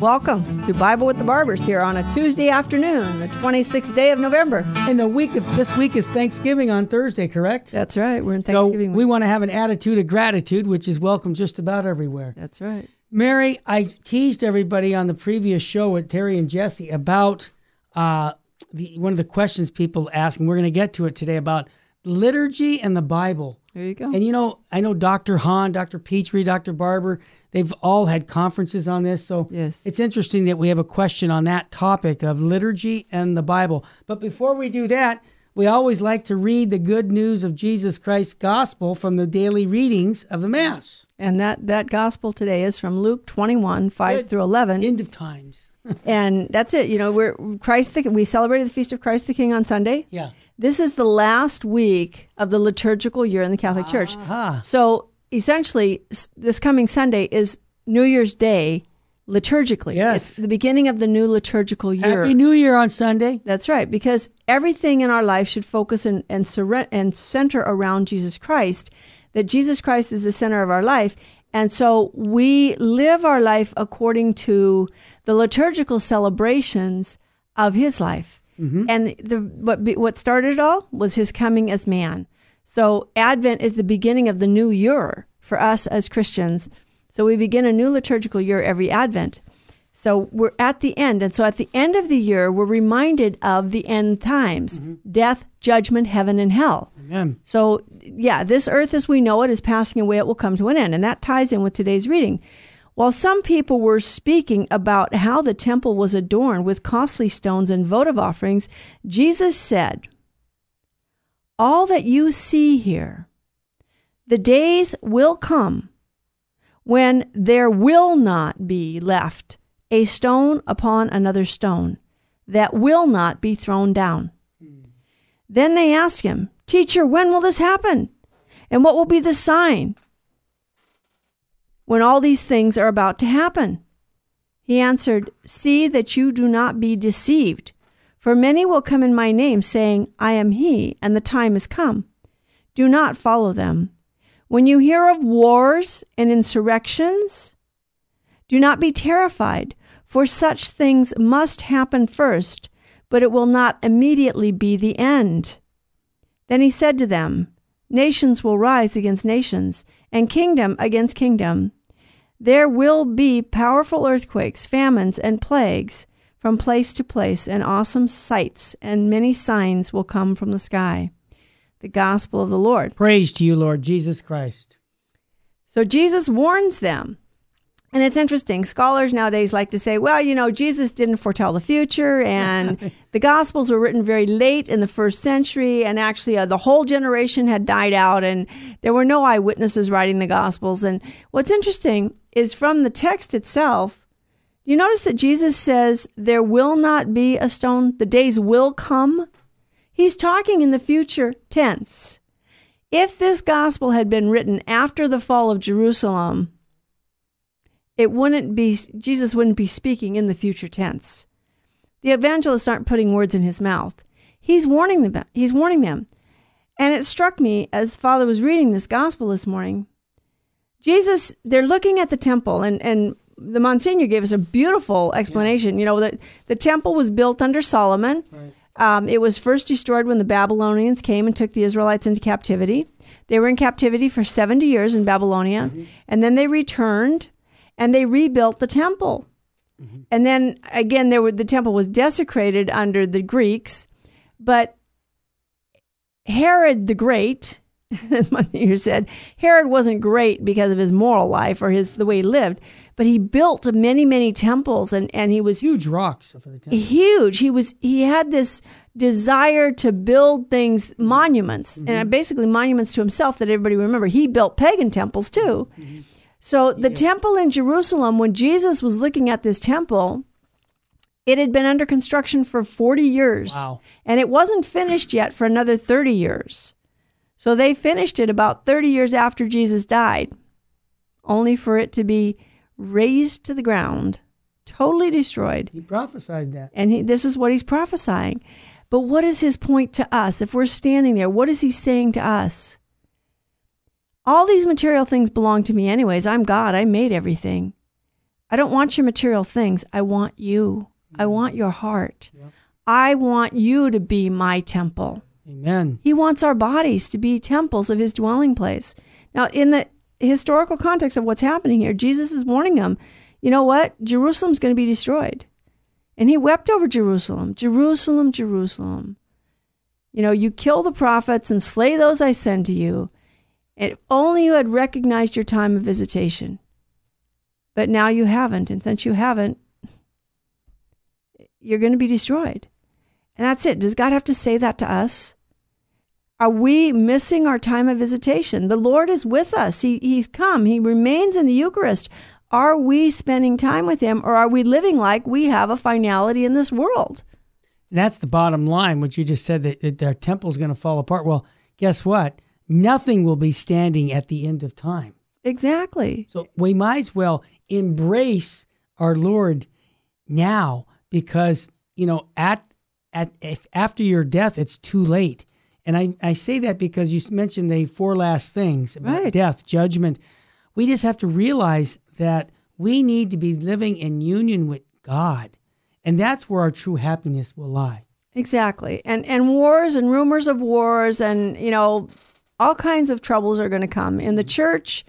[0.00, 4.18] Welcome to Bible with the Barbers here on a Tuesday afternoon, the 26th day of
[4.18, 4.64] November.
[4.88, 7.70] And the week of this week is Thanksgiving on Thursday, correct?
[7.70, 8.24] That's right.
[8.24, 8.92] We're in Thanksgiving.
[8.92, 12.32] so we want to have an attitude of gratitude, which is welcome just about everywhere.
[12.34, 12.88] That's right.
[13.10, 17.50] Mary, I teased everybody on the previous show with Terry and Jesse about
[17.94, 18.32] uh,
[18.72, 21.36] the one of the questions people ask, and we're going to get to it today
[21.36, 21.68] about
[22.04, 23.59] liturgy and the Bible.
[23.74, 24.06] There you go.
[24.06, 25.36] And you know, I know Dr.
[25.36, 25.98] Hahn, Dr.
[25.98, 26.72] Pitre, Dr.
[26.72, 27.20] Barber,
[27.52, 29.24] they've all had conferences on this.
[29.24, 29.86] So Yes.
[29.86, 33.84] it's interesting that we have a question on that topic of liturgy and the Bible.
[34.06, 35.22] But before we do that,
[35.54, 39.66] we always like to read the good news of Jesus Christ's gospel from the daily
[39.66, 41.06] readings of the Mass.
[41.18, 44.28] and that, that gospel today is from Luke 21, 5 Good.
[44.30, 44.82] through 11.
[44.84, 45.70] End of times.
[46.04, 46.88] and that's it.
[46.88, 50.06] You know, we're Christ the, we celebrated the Feast of Christ the King on Sunday.
[50.10, 50.30] Yeah.
[50.60, 54.14] This is the last week of the liturgical year in the Catholic Church.
[54.14, 54.60] Aha.
[54.62, 56.02] So essentially,
[56.36, 58.84] this coming Sunday is New Year's Day
[59.26, 59.94] liturgically.
[59.94, 60.16] Yes.
[60.16, 62.24] It's the beginning of the new liturgical year.
[62.24, 63.40] Happy New Year on Sunday.
[63.46, 68.08] That's right, because everything in our life should focus and and, surre- and center around
[68.08, 68.90] Jesus Christ.
[69.32, 71.16] That Jesus Christ is the center of our life,
[71.54, 74.88] and so we live our life according to
[75.24, 77.16] the liturgical celebrations
[77.56, 78.39] of His life.
[78.60, 78.86] Mm-hmm.
[78.88, 82.26] And the what what started it all was His coming as man.
[82.64, 86.68] So Advent is the beginning of the new year for us as Christians.
[87.10, 89.40] So we begin a new liturgical year every Advent.
[89.92, 91.22] So we're at the end.
[91.22, 95.10] And so at the end of the year, we're reminded of the end times mm-hmm.
[95.10, 96.92] death, judgment, heaven, and hell.
[97.00, 97.40] Amen.
[97.42, 100.18] So, yeah, this earth as we know it is passing away.
[100.18, 100.94] It will come to an end.
[100.94, 102.40] And that ties in with today's reading.
[103.00, 107.86] While some people were speaking about how the temple was adorned with costly stones and
[107.86, 108.68] votive offerings,
[109.06, 110.06] Jesus said,
[111.58, 113.26] All that you see here,
[114.26, 115.88] the days will come
[116.82, 119.56] when there will not be left
[119.90, 121.96] a stone upon another stone
[122.46, 124.30] that will not be thrown down.
[125.48, 128.10] Then they asked him, Teacher, when will this happen?
[128.70, 129.96] And what will be the sign
[131.90, 133.82] when all these things are about to happen?
[134.62, 137.72] He answered, See that you do not be deceived,
[138.16, 141.66] for many will come in my name, saying, I am he, and the time is
[141.66, 142.04] come.
[142.76, 143.90] Do not follow them.
[144.46, 147.56] When you hear of wars and insurrections,
[148.46, 149.74] do not be terrified,
[150.04, 152.70] for such things must happen first,
[153.08, 155.58] but it will not immediately be the end.
[156.46, 157.48] Then he said to them,
[157.90, 161.72] Nations will rise against nations, and kingdom against kingdom.
[162.42, 166.06] There will be powerful earthquakes, famines, and plagues
[166.38, 171.10] from place to place, and awesome sights, and many signs will come from the sky.
[171.80, 172.96] The gospel of the Lord.
[172.96, 174.78] Praise to you, Lord Jesus Christ.
[175.66, 177.18] So Jesus warns them.
[177.92, 178.64] And it's interesting.
[178.64, 183.18] Scholars nowadays like to say, well, you know, Jesus didn't foretell the future, and the
[183.18, 187.48] Gospels were written very late in the first century, and actually uh, the whole generation
[187.48, 188.46] had died out, and
[188.82, 190.84] there were no eyewitnesses writing the Gospels.
[190.84, 191.02] And
[191.32, 194.06] what's interesting is from the text itself,
[194.64, 199.26] you notice that Jesus says, there will not be a stone, the days will come.
[199.92, 202.20] He's talking in the future tense.
[202.92, 206.52] If this gospel had been written after the fall of Jerusalem,
[208.00, 211.26] it wouldn't be Jesus wouldn't be speaking in the future tense.
[212.00, 214.02] The evangelists aren't putting words in his mouth.
[214.40, 215.24] He's warning them.
[215.34, 216.06] He's warning them.
[216.78, 219.86] And it struck me as Father was reading this gospel this morning.
[220.80, 225.78] Jesus, they're looking at the temple, and, and the Monsignor gave us a beautiful explanation.
[225.78, 228.24] You know, that the temple was built under Solomon.
[228.76, 232.88] Um, it was first destroyed when the Babylonians came and took the Israelites into captivity.
[233.26, 235.70] They were in captivity for 70 years in Babylonia,
[236.08, 237.28] and then they returned
[237.80, 239.26] and they rebuilt the temple.
[239.82, 240.02] Mm-hmm.
[240.12, 243.88] And then again, there were the temple was desecrated under the Greeks,
[244.38, 244.76] but
[246.26, 247.60] Herod the Great,
[248.12, 252.16] as Monsignor said, Herod wasn't great because of his moral life or his the way
[252.16, 252.60] he lived,
[252.96, 256.78] but he built many many temples and and he was Huge rocks for the temple.
[256.78, 257.38] huge.
[257.38, 258.60] He was he had this
[258.94, 261.06] desire to build things mm-hmm.
[261.06, 262.10] monuments and mm-hmm.
[262.10, 264.06] basically monuments to himself that everybody remember.
[264.06, 265.66] He built pagan temples too.
[266.40, 270.24] So the temple in Jerusalem when Jesus was looking at this temple
[271.26, 273.80] it had been under construction for 40 years Wow.
[274.06, 276.74] and it wasn't finished yet for another 30 years.
[277.36, 280.32] So they finished it about 30 years after Jesus died,
[281.24, 282.36] only for it to be
[282.76, 284.20] razed to the ground,
[284.64, 285.70] totally destroyed.
[285.72, 286.70] He prophesied that.
[286.72, 288.42] And he, this is what he's prophesying.
[288.88, 290.42] But what is his point to us?
[290.42, 292.78] If we're standing there, what is he saying to us?
[294.30, 296.24] All these material things belong to me, anyways.
[296.24, 296.76] I'm God.
[296.76, 297.72] I made everything.
[298.48, 299.84] I don't want your material things.
[299.92, 300.86] I want you.
[301.18, 301.30] I mm.
[301.30, 302.30] want your heart.
[302.38, 302.52] Yep.
[302.86, 305.24] I want you to be my temple.
[305.48, 305.98] Amen.
[306.04, 308.94] He wants our bodies to be temples of his dwelling place.
[309.34, 309.88] Now, in the
[310.20, 312.98] historical context of what's happening here, Jesus is warning them,
[313.40, 314.00] you know what?
[314.04, 315.44] Jerusalem's going to be destroyed.
[316.16, 317.56] And he wept over Jerusalem.
[317.56, 319.16] Jerusalem, Jerusalem.
[320.12, 323.10] You know, you kill the prophets and slay those I send to you.
[323.80, 326.58] If only you had recognized your time of visitation.
[327.74, 328.68] But now you haven't.
[328.68, 329.56] And since you haven't,
[331.60, 332.68] you're going to be destroyed.
[333.36, 333.78] And that's it.
[333.78, 335.34] Does God have to say that to us?
[336.38, 338.68] Are we missing our time of visitation?
[338.68, 339.80] The Lord is with us.
[339.80, 340.66] He, he's come.
[340.66, 342.10] He remains in the Eucharist.
[342.50, 346.44] Are we spending time with Him or are we living like we have a finality
[346.44, 347.22] in this world?
[347.88, 350.74] And that's the bottom line, what you just said that, that our temple's going to
[350.74, 351.24] fall apart.
[351.24, 351.46] Well,
[351.78, 352.40] guess what?
[352.70, 355.12] Nothing will be standing at the end of time.
[355.42, 356.26] Exactly.
[356.30, 358.64] So we might as well embrace
[358.98, 359.66] our Lord
[360.28, 362.62] now because, you know, at,
[363.12, 365.44] at if after your death, it's too late.
[365.84, 369.32] And I, I say that because you mentioned the four last things about Right.
[369.32, 370.20] death, judgment.
[370.76, 375.50] We just have to realize that we need to be living in union with God.
[376.04, 378.04] And that's where our true happiness will lie.
[378.36, 379.02] Exactly.
[379.04, 382.08] And and wars and rumors of wars and you know
[382.60, 384.48] all kinds of troubles are going to come in the mm-hmm.
[384.48, 385.04] church,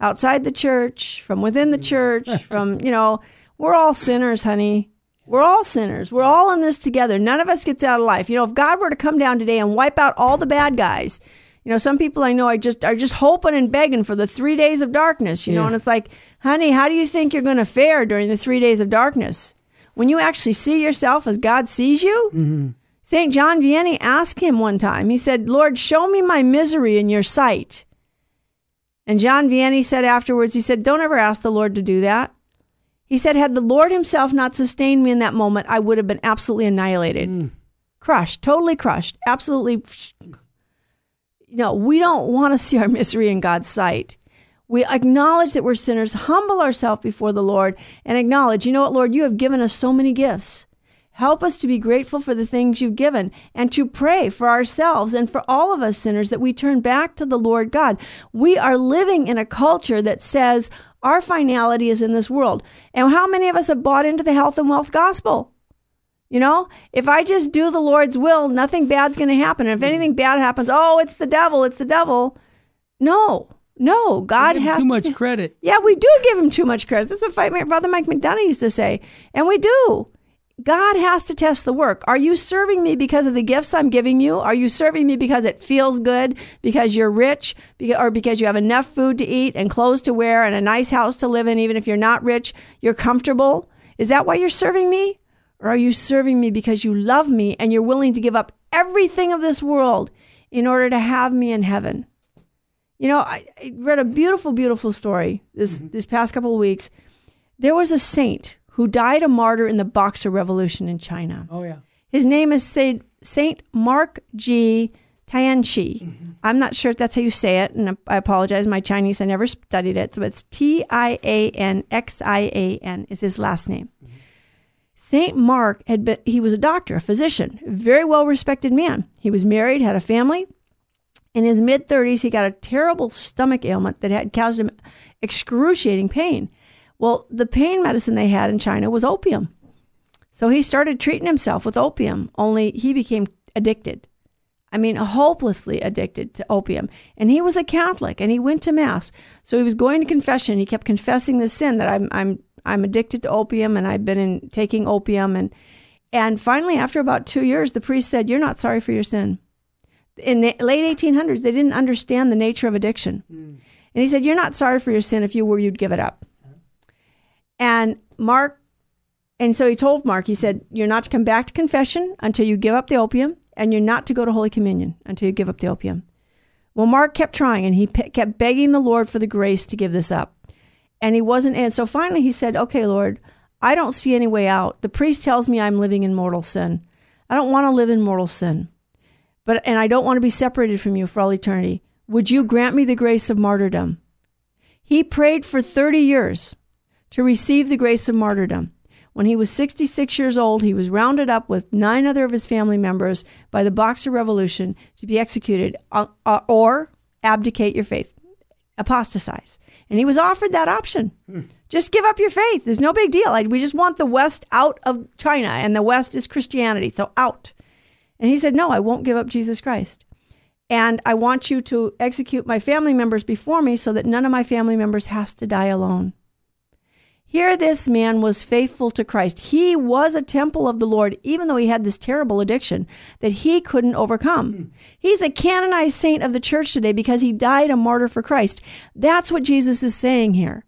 [0.00, 1.84] outside the church, from within the mm-hmm.
[1.84, 3.20] church, from you know,
[3.58, 4.90] we're all sinners, honey.
[5.26, 6.12] We're all sinners.
[6.12, 7.18] We're all in this together.
[7.18, 8.28] None of us gets out of life.
[8.28, 10.76] You know, if God were to come down today and wipe out all the bad
[10.76, 11.18] guys,
[11.64, 14.26] you know, some people I know I just are just hoping and begging for the
[14.26, 15.68] three days of darkness, you know, Yeah.
[15.68, 16.10] and it's like,
[16.40, 19.54] honey, how do you think you're going to fare during the three days of darkness?
[19.94, 22.30] When you actually see yourself as God sees you?
[22.34, 22.68] Mm-hmm.
[23.06, 23.34] St.
[23.34, 27.22] John Vianney asked him one time, he said, Lord, show me my misery in your
[27.22, 27.84] sight.
[29.06, 32.34] And John Vianney said afterwards, he said, Don't ever ask the Lord to do that.
[33.04, 36.06] He said, Had the Lord himself not sustained me in that moment, I would have
[36.06, 37.28] been absolutely annihilated.
[37.28, 37.50] Mm.
[38.00, 39.84] Crushed, totally crushed, absolutely.
[41.50, 44.16] No, we don't want to see our misery in God's sight.
[44.66, 47.76] We acknowledge that we're sinners, humble ourselves before the Lord,
[48.06, 50.66] and acknowledge, you know what, Lord, you have given us so many gifts.
[51.16, 55.14] Help us to be grateful for the things you've given and to pray for ourselves
[55.14, 58.00] and for all of us sinners that we turn back to the Lord God.
[58.32, 60.70] We are living in a culture that says
[61.04, 62.64] our finality is in this world.
[62.92, 65.52] And how many of us have bought into the health and wealth gospel?
[66.30, 69.68] You know, if I just do the Lord's will, nothing bad's going to happen.
[69.68, 72.36] And if anything bad happens, oh, it's the devil, it's the devil.
[72.98, 75.56] No, no, God Give him has too much to- credit.
[75.62, 77.08] yeah, we do give him too much credit.
[77.08, 79.00] That's what Fight- Father Mike McDonough used to say.
[79.32, 80.08] And we do.
[80.62, 82.04] God has to test the work.
[82.06, 84.38] Are you serving me because of the gifts I'm giving you?
[84.38, 87.56] Are you serving me because it feels good, because you're rich,
[87.98, 90.90] or because you have enough food to eat and clothes to wear and a nice
[90.90, 93.68] house to live in, even if you're not rich, you're comfortable?
[93.98, 95.18] Is that why you're serving me?
[95.58, 98.52] Or are you serving me because you love me and you're willing to give up
[98.72, 100.10] everything of this world
[100.50, 102.06] in order to have me in heaven?
[102.98, 105.88] You know, I, I read a beautiful, beautiful story this mm-hmm.
[105.88, 106.90] this past couple of weeks.
[107.58, 111.46] There was a saint who died a martyr in the Boxer Revolution in China.
[111.48, 111.76] Oh, yeah.
[112.10, 114.90] His name is Saint Saint Mark G.
[115.26, 116.02] Tianchi.
[116.02, 116.30] Mm-hmm.
[116.42, 118.66] I'm not sure if that's how you say it, and I apologize.
[118.66, 122.78] My Chinese, I never studied it, so it's T I A N X I A
[122.82, 123.88] N is his last name.
[124.04, 124.14] Mm-hmm.
[124.96, 129.08] Saint Mark had been he was a doctor, a physician, very well respected man.
[129.20, 130.46] He was married, had a family.
[131.32, 134.70] In his mid 30s, he got a terrible stomach ailment that had caused him
[135.22, 136.50] excruciating pain.
[136.98, 139.54] Well, the pain medicine they had in China was opium.
[140.30, 144.08] So he started treating himself with opium, only he became addicted.
[144.74, 146.88] I mean, hopelessly addicted to opium.
[147.16, 149.12] And he was a Catholic and he went to Mass.
[149.44, 150.58] So he was going to confession.
[150.58, 154.18] He kept confessing the sin that I'm, I'm, I'm addicted to opium and I've been
[154.18, 155.36] in, taking opium.
[155.36, 155.54] And,
[156.12, 159.38] and finally, after about two years, the priest said, You're not sorry for your sin.
[160.16, 163.22] In the late 1800s, they didn't understand the nature of addiction.
[163.28, 163.54] Hmm.
[163.94, 165.22] And he said, You're not sorry for your sin.
[165.22, 166.26] If you were, you'd give it up.
[167.58, 168.60] And Mark,
[169.38, 172.46] and so he told Mark, he said, You're not to come back to confession until
[172.46, 175.32] you give up the opium, and you're not to go to Holy Communion until you
[175.32, 176.02] give up the opium.
[176.74, 179.76] Well, Mark kept trying, and he pe- kept begging the Lord for the grace to
[179.76, 180.34] give this up.
[181.00, 183.20] And he wasn't, and so finally he said, Okay, Lord,
[183.60, 184.82] I don't see any way out.
[184.82, 186.84] The priest tells me I'm living in mortal sin.
[187.30, 188.68] I don't want to live in mortal sin.
[189.44, 191.82] but and I don't want to be separated from you for all eternity.
[192.08, 194.00] Would you grant me the grace of martyrdom?
[194.82, 196.56] He prayed for 30 years
[197.14, 198.72] to receive the grace of martyrdom.
[199.12, 202.44] When he was 66 years old, he was rounded up with nine other of his
[202.44, 206.90] family members by the Boxer Revolution to be executed uh, uh, or
[207.22, 208.12] abdicate your faith,
[208.78, 209.60] apostatize.
[209.88, 211.12] And he was offered that option.
[211.30, 211.42] Hmm.
[211.68, 212.64] Just give up your faith.
[212.64, 213.32] There's no big deal.
[213.44, 217.52] we just want the West out of China, and the West is Christianity, so out.
[218.18, 220.04] And he said, No, I won't give up Jesus Christ.
[220.68, 224.32] And I want you to execute my family members before me so that none of
[224.32, 226.12] my family members has to die alone.
[227.26, 229.38] Here, this man was faithful to Christ.
[229.40, 232.86] He was a temple of the Lord, even though he had this terrible addiction
[233.20, 234.70] that he couldn't overcome.
[234.98, 238.60] He's a canonized saint of the church today because he died a martyr for Christ.
[238.94, 240.64] That's what Jesus is saying here.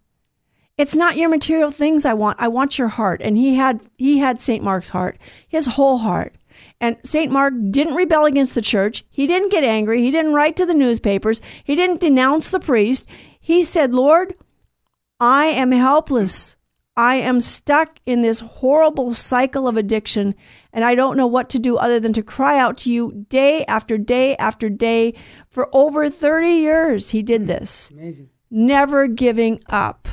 [0.77, 2.41] It's not your material things I want.
[2.41, 3.23] I want your heart.
[3.23, 4.63] And he had, he had St.
[4.63, 6.35] Mark's heart, his whole heart.
[6.81, 7.33] And St.
[7.33, 9.05] Mark didn't rebel against the church.
[9.11, 10.03] He didn't get angry.
[10.03, 11.41] He didn't write to the newspapers.
[11.65, 13.09] He didn't denounce the priest.
[13.41, 14.35] He said, Lord,
[15.21, 16.57] I am helpless.
[16.97, 20.35] I am stuck in this horrible cycle of addiction,
[20.73, 23.65] and I don't know what to do other than to cry out to you day
[23.67, 25.13] after day after day.
[25.51, 27.91] For over 30 years, he did this.
[27.91, 28.31] Amazing.
[28.51, 30.09] Never giving up.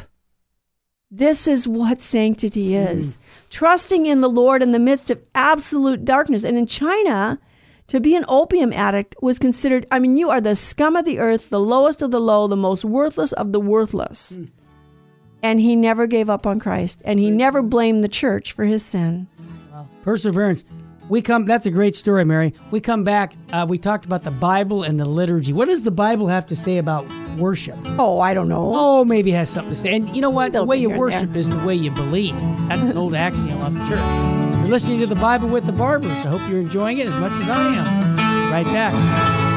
[1.10, 3.18] This is what sanctity is.
[3.18, 3.20] Mm.
[3.50, 6.44] Trusting in the Lord in the midst of absolute darkness.
[6.44, 7.40] And in China,
[7.88, 11.20] to be an opium addict was considered, I mean, you are the scum of the
[11.20, 14.34] earth, the lowest of the low, the most worthless of the worthless.
[14.34, 14.50] Mm
[15.44, 18.84] and he never gave up on Christ, and he never blamed the church for his
[18.84, 19.28] sin.
[19.72, 19.88] Wow.
[20.02, 20.64] Perseverance.
[21.10, 21.46] We come.
[21.46, 22.54] That's a great story, Mary.
[22.72, 23.36] We come back.
[23.52, 25.52] Uh, we talked about the Bible and the liturgy.
[25.52, 27.06] What does the Bible have to say about
[27.38, 27.76] worship?
[28.00, 28.72] Oh, I don't know.
[28.74, 29.94] Oh, maybe it has something to say.
[29.94, 30.54] And you know what?
[30.54, 32.36] the way you worship is the way you believe.
[32.70, 34.60] That's an old axiom of the church.
[34.62, 36.10] You're listening to the Bible with the Barbers.
[36.10, 38.52] I hope you're enjoying it as much as I am.
[38.52, 39.53] Right back.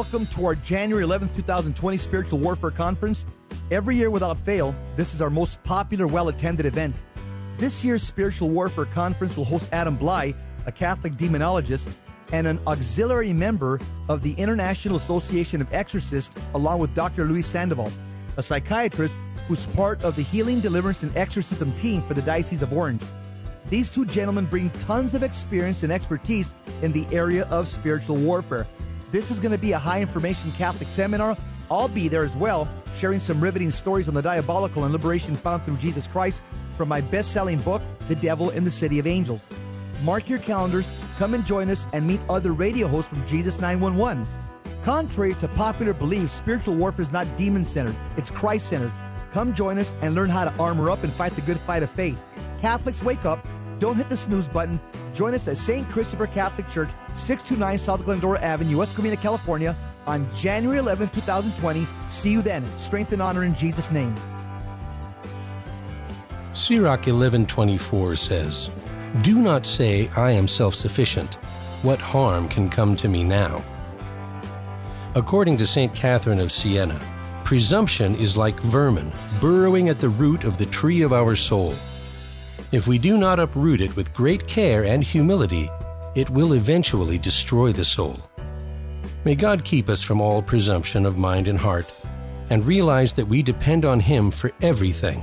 [0.00, 3.26] Welcome to our January 11th, 2020 Spiritual Warfare Conference.
[3.70, 7.02] Every year without fail, this is our most popular, well attended event.
[7.58, 11.86] This year's Spiritual Warfare Conference will host Adam Blai, a Catholic demonologist
[12.32, 13.78] and an auxiliary member
[14.08, 17.26] of the International Association of Exorcists, along with Dr.
[17.26, 17.92] Luis Sandoval,
[18.38, 19.14] a psychiatrist
[19.48, 23.02] who's part of the Healing, Deliverance, and Exorcism team for the Diocese of Orange.
[23.68, 28.66] These two gentlemen bring tons of experience and expertise in the area of spiritual warfare.
[29.10, 31.36] This is going to be a high information Catholic seminar.
[31.68, 35.64] I'll be there as well, sharing some riveting stories on the diabolical and liberation found
[35.64, 36.44] through Jesus Christ
[36.76, 39.46] from my best selling book, The Devil in the City of Angels.
[40.04, 40.88] Mark your calendars,
[41.18, 44.24] come and join us, and meet other radio hosts from Jesus 911.
[44.82, 48.92] Contrary to popular belief, spiritual warfare is not demon centered, it's Christ centered.
[49.32, 51.90] Come join us and learn how to armor up and fight the good fight of
[51.90, 52.18] faith.
[52.60, 53.44] Catholics, wake up.
[53.80, 54.78] Don't hit the snooze button.
[55.14, 55.88] Join us at St.
[55.88, 59.74] Christopher Catholic Church, 629 South Glendora Avenue, West Covina, California,
[60.06, 61.86] on January 11, 2020.
[62.06, 62.62] See you then.
[62.76, 64.14] Strength and honor in Jesus' name.
[66.52, 68.68] Sirach 11:24 says,
[69.22, 71.38] "Do not say I am self-sufficient.
[71.80, 73.62] What harm can come to me now?"
[75.14, 75.94] According to St.
[75.94, 77.00] Catherine of Siena,
[77.44, 79.10] presumption is like vermin
[79.40, 81.74] burrowing at the root of the tree of our soul.
[82.72, 85.68] If we do not uproot it with great care and humility,
[86.14, 88.16] it will eventually destroy the soul.
[89.24, 91.92] May God keep us from all presumption of mind and heart,
[92.48, 95.22] and realize that we depend on Him for everything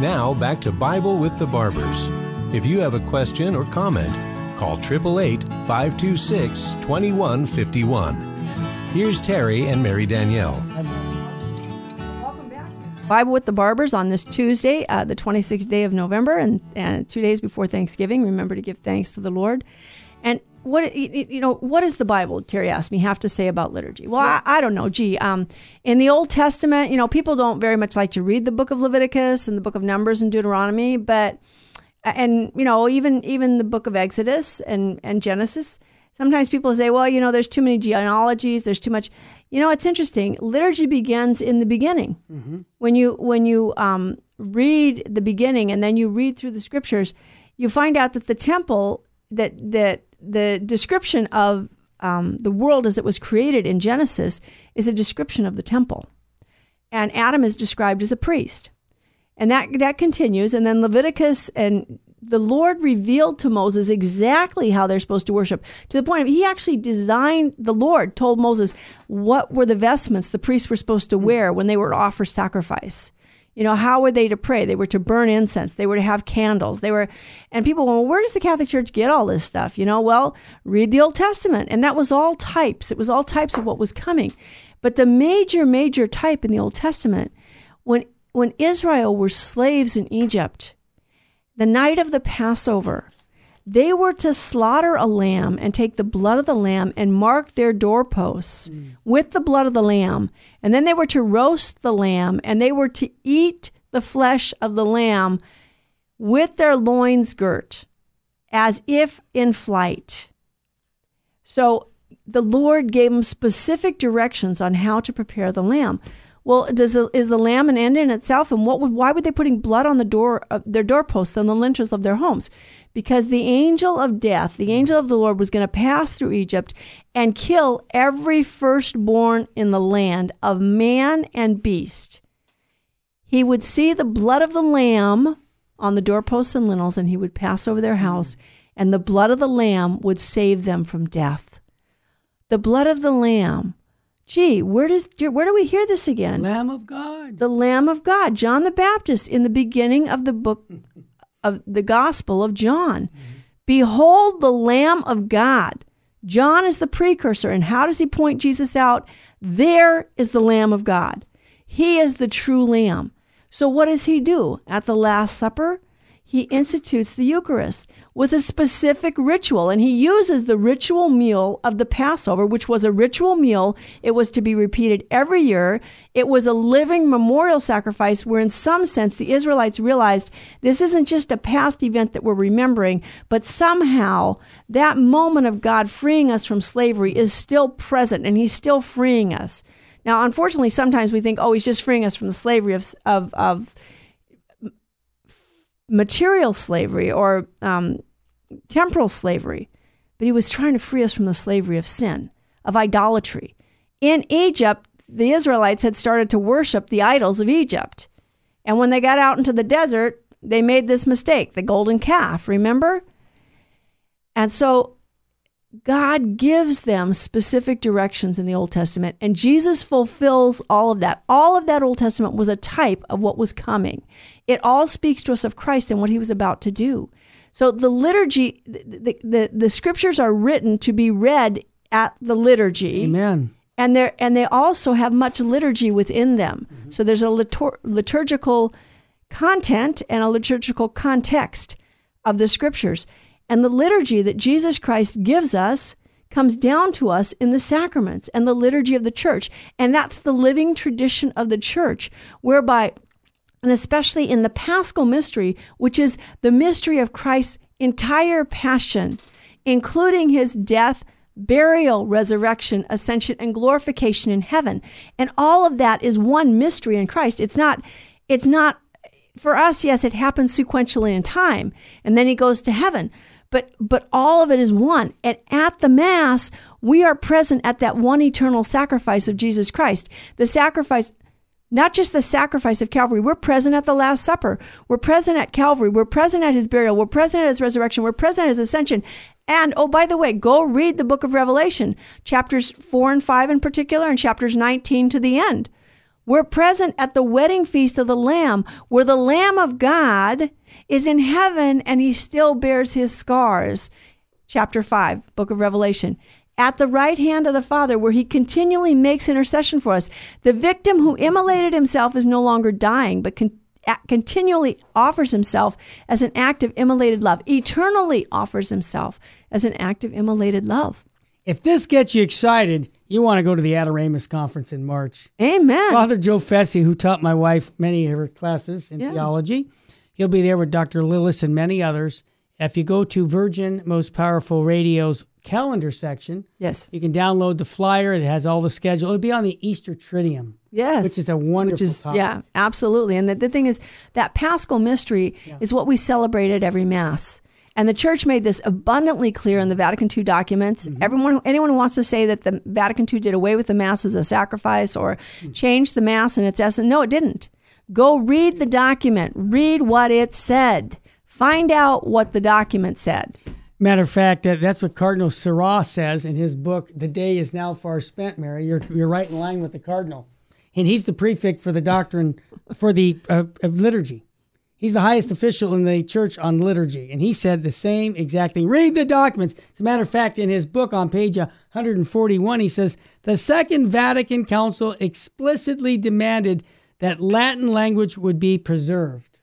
[0.00, 2.06] Now back to Bible with the Barbers.
[2.54, 4.12] If you have a question or comment,
[4.56, 8.14] call 888 526 2151.
[8.92, 10.64] Here's Terry and Mary Danielle.
[13.08, 17.08] Bible with the Barbers on this Tuesday, uh, the 26th day of November, and, and
[17.08, 18.22] two days before Thanksgiving.
[18.22, 19.64] Remember to give thanks to the Lord.
[20.68, 22.42] What you know, what does the Bible?
[22.42, 24.06] Terry asked me have to say about liturgy.
[24.06, 24.90] Well, I, I don't know.
[24.90, 25.46] Gee, um,
[25.82, 28.70] in the Old Testament, you know, people don't very much like to read the Book
[28.70, 31.38] of Leviticus and the Book of Numbers and Deuteronomy, but
[32.04, 35.78] and you know, even even the Book of Exodus and and Genesis.
[36.12, 38.64] Sometimes people say, well, you know, there's too many genealogies.
[38.64, 39.08] There's too much.
[39.50, 40.36] You know, it's interesting.
[40.40, 42.16] Liturgy begins in the beginning.
[42.30, 42.58] Mm-hmm.
[42.78, 47.14] When you when you um, read the beginning and then you read through the scriptures,
[47.56, 51.68] you find out that the temple that that the description of
[52.00, 54.40] um, the world as it was created in Genesis
[54.74, 56.08] is a description of the temple,
[56.92, 58.70] and Adam is described as a priest,
[59.36, 64.86] and that that continues, and then Leviticus and the Lord revealed to Moses exactly how
[64.86, 68.74] they're supposed to worship to the point of he actually designed, the Lord told Moses
[69.06, 72.24] what were the vestments the priests were supposed to wear when they were to offer
[72.24, 73.12] sacrifice.
[73.58, 74.64] You know, how were they to pray?
[74.64, 75.74] They were to burn incense.
[75.74, 76.78] They were to have candles.
[76.78, 77.08] They were,
[77.50, 79.76] and people, well, where does the Catholic Church get all this stuff?
[79.76, 81.68] You know, well, read the Old Testament.
[81.68, 82.92] And that was all types.
[82.92, 84.32] It was all types of what was coming.
[84.80, 87.32] But the major, major type in the Old Testament,
[87.82, 90.76] when, when Israel were slaves in Egypt,
[91.56, 93.10] the night of the Passover,
[93.70, 97.52] they were to slaughter a lamb and take the blood of the lamb and mark
[97.52, 98.96] their doorposts mm.
[99.04, 100.30] with the blood of the lamb.
[100.62, 104.54] And then they were to roast the lamb and they were to eat the flesh
[104.62, 105.38] of the lamb
[106.16, 107.84] with their loins girt
[108.50, 110.32] as if in flight.
[111.42, 111.88] So
[112.26, 116.00] the Lord gave them specific directions on how to prepare the lamb.
[116.48, 118.50] Well, does the, is the lamb an end in itself?
[118.50, 121.44] And what would, why were they putting blood on the door of their doorposts on
[121.44, 122.48] the lintels of their homes?
[122.94, 126.32] Because the angel of death, the angel of the Lord, was going to pass through
[126.32, 126.72] Egypt
[127.14, 132.22] and kill every firstborn in the land of man and beast.
[133.26, 135.36] He would see the blood of the lamb
[135.78, 138.38] on the doorposts and lintels, and he would pass over their house,
[138.74, 141.60] and the blood of the lamb would save them from death.
[142.48, 143.74] The blood of the lamb
[144.28, 146.42] Gee, where does where do we hear this again?
[146.42, 147.38] Lamb of God.
[147.38, 150.70] The Lamb of God, John the Baptist in the beginning of the book
[151.42, 153.04] of the Gospel of John.
[153.04, 153.38] Mm-hmm.
[153.64, 155.86] Behold the Lamb of God.
[156.26, 159.08] John is the precursor and how does he point Jesus out?
[159.40, 161.24] There is the Lamb of God.
[161.66, 163.12] He is the true lamb.
[163.48, 165.80] So what does he do at the last supper?
[166.30, 169.70] He institutes the Eucharist with a specific ritual.
[169.70, 173.78] And he uses the ritual meal of the Passover, which was a ritual meal.
[174.02, 175.80] It was to be repeated every year.
[176.12, 181.06] It was a living memorial sacrifice where, in some sense, the Israelites realized this isn't
[181.06, 184.36] just a past event that we're remembering, but somehow
[184.68, 189.32] that moment of God freeing us from slavery is still present and he's still freeing
[189.32, 189.62] us.
[190.04, 193.32] Now, unfortunately, sometimes we think, oh, he's just freeing us from the slavery of, of,
[193.32, 193.74] of
[195.88, 197.98] material slavery or um,
[198.68, 199.68] temporal slavery,
[200.18, 202.30] but he was trying to free us from the slavery of sin,
[202.64, 203.54] of idolatry.
[204.00, 208.08] In Egypt, the Israelites had started to worship the idols of Egypt.
[208.64, 212.46] And when they got out into the desert, they made this mistake the golden calf,
[212.46, 213.02] remember?
[214.36, 214.98] And so
[215.84, 221.22] God gives them specific directions in the Old Testament, and Jesus fulfills all of that.
[221.28, 224.02] All of that Old Testament was a type of what was coming.
[224.48, 227.08] It all speaks to us of Christ and what he was about to do.
[227.52, 233.04] So the liturgy, the, the, the scriptures are written to be read at the liturgy.
[233.04, 233.54] Amen.
[233.76, 236.66] And they and they also have much liturgy within them.
[236.72, 236.90] Mm-hmm.
[236.90, 238.74] So there's a litur- liturgical
[239.30, 241.76] content and a liturgical context
[242.24, 243.06] of the scriptures.
[243.48, 245.94] And the liturgy that Jesus Christ gives us
[246.30, 249.50] comes down to us in the sacraments and the liturgy of the church.
[249.78, 252.92] And that's the living tradition of the church, whereby
[253.62, 259.18] and especially in the paschal mystery, which is the mystery of Christ's entire passion,
[259.64, 261.04] including his death,
[261.36, 264.82] burial, resurrection, ascension, and glorification in heaven.
[265.18, 267.40] And all of that is one mystery in Christ.
[267.40, 267.82] It's not,
[268.28, 268.80] it's not,
[269.36, 273.10] for us, yes, it happens sequentially in time, and then he goes to heaven.
[273.50, 275.14] But, but all of it is one.
[275.24, 276.50] And at the Mass,
[276.82, 280.10] we are present at that one eternal sacrifice of Jesus Christ.
[280.36, 281.12] The sacrifice,
[281.70, 283.20] not just the sacrifice of Calvary.
[283.20, 284.58] We're present at the Last Supper.
[284.88, 285.88] We're present at Calvary.
[285.88, 286.96] We're present at his burial.
[286.96, 288.02] We're present at his resurrection.
[288.02, 289.02] We're present at his ascension.
[289.46, 293.50] And oh, by the way, go read the book of Revelation, chapters 4 and 5
[293.50, 295.68] in particular, and chapters 19 to the end.
[296.26, 300.50] We're present at the wedding feast of the Lamb, where the Lamb of God
[300.88, 303.90] is in heaven and he still bears his scars.
[304.46, 306.18] Chapter 5, book of Revelation
[306.58, 310.10] at the right hand of the Father, where he continually makes intercession for us.
[310.42, 313.52] The victim who immolated himself is no longer dying, but con-
[314.08, 315.76] continually offers himself
[316.08, 319.18] as an act of immolated love, eternally offers himself
[319.50, 321.04] as an act of immolated love.
[321.46, 325.28] If this gets you excited, you want to go to the Adoramus conference in March.
[325.40, 325.92] Amen.
[325.92, 329.12] Father Joe Fessio, who taught my wife many of her classes in Yeah.
[329.12, 329.70] theology,
[330.12, 331.02] he'll be there with Dr.
[331.02, 332.22] Lillis and many others.
[332.60, 336.88] If you go to Virgin Most Powerful Radio's calendar section, yes.
[336.92, 338.12] you can download the flyer.
[338.12, 339.08] It has all the schedule.
[339.08, 341.04] It'll be on the Easter Triduum, Yes.
[341.04, 342.18] which is a wonderful which is topic.
[342.18, 343.80] yeah absolutely and the, the thing is
[344.12, 347.40] that paschal mystery is what we celebrate at every mass
[347.74, 350.88] and the church made this abundantly clear in the Vatican II documents.
[350.88, 351.00] Mm-hmm.
[351.00, 354.04] Everyone, anyone who wants to say that the Vatican II did away with the Mass
[354.04, 355.16] as a sacrifice or
[355.52, 357.50] changed the Mass in its essence, no, it didn't.
[357.92, 359.32] Go read the document.
[359.36, 360.98] Read what it said.
[361.24, 363.38] Find out what the document said.
[363.80, 367.54] Matter of fact, that, that's what Cardinal Sarah says in his book, The Day is
[367.54, 368.66] Now Far Spent, Mary.
[368.66, 370.26] You're, you're right in line with the Cardinal.
[370.74, 372.40] And he's the prefect for the doctrine,
[372.74, 374.24] for the uh, of liturgy.
[374.76, 377.10] He's the highest official in the church on liturgy.
[377.10, 378.68] And he said the same exact thing.
[378.68, 379.54] Read the documents.
[379.72, 383.90] As a matter of fact, in his book on page 141, he says the Second
[383.90, 386.64] Vatican Council explicitly demanded
[387.00, 389.38] that Latin language would be preserved.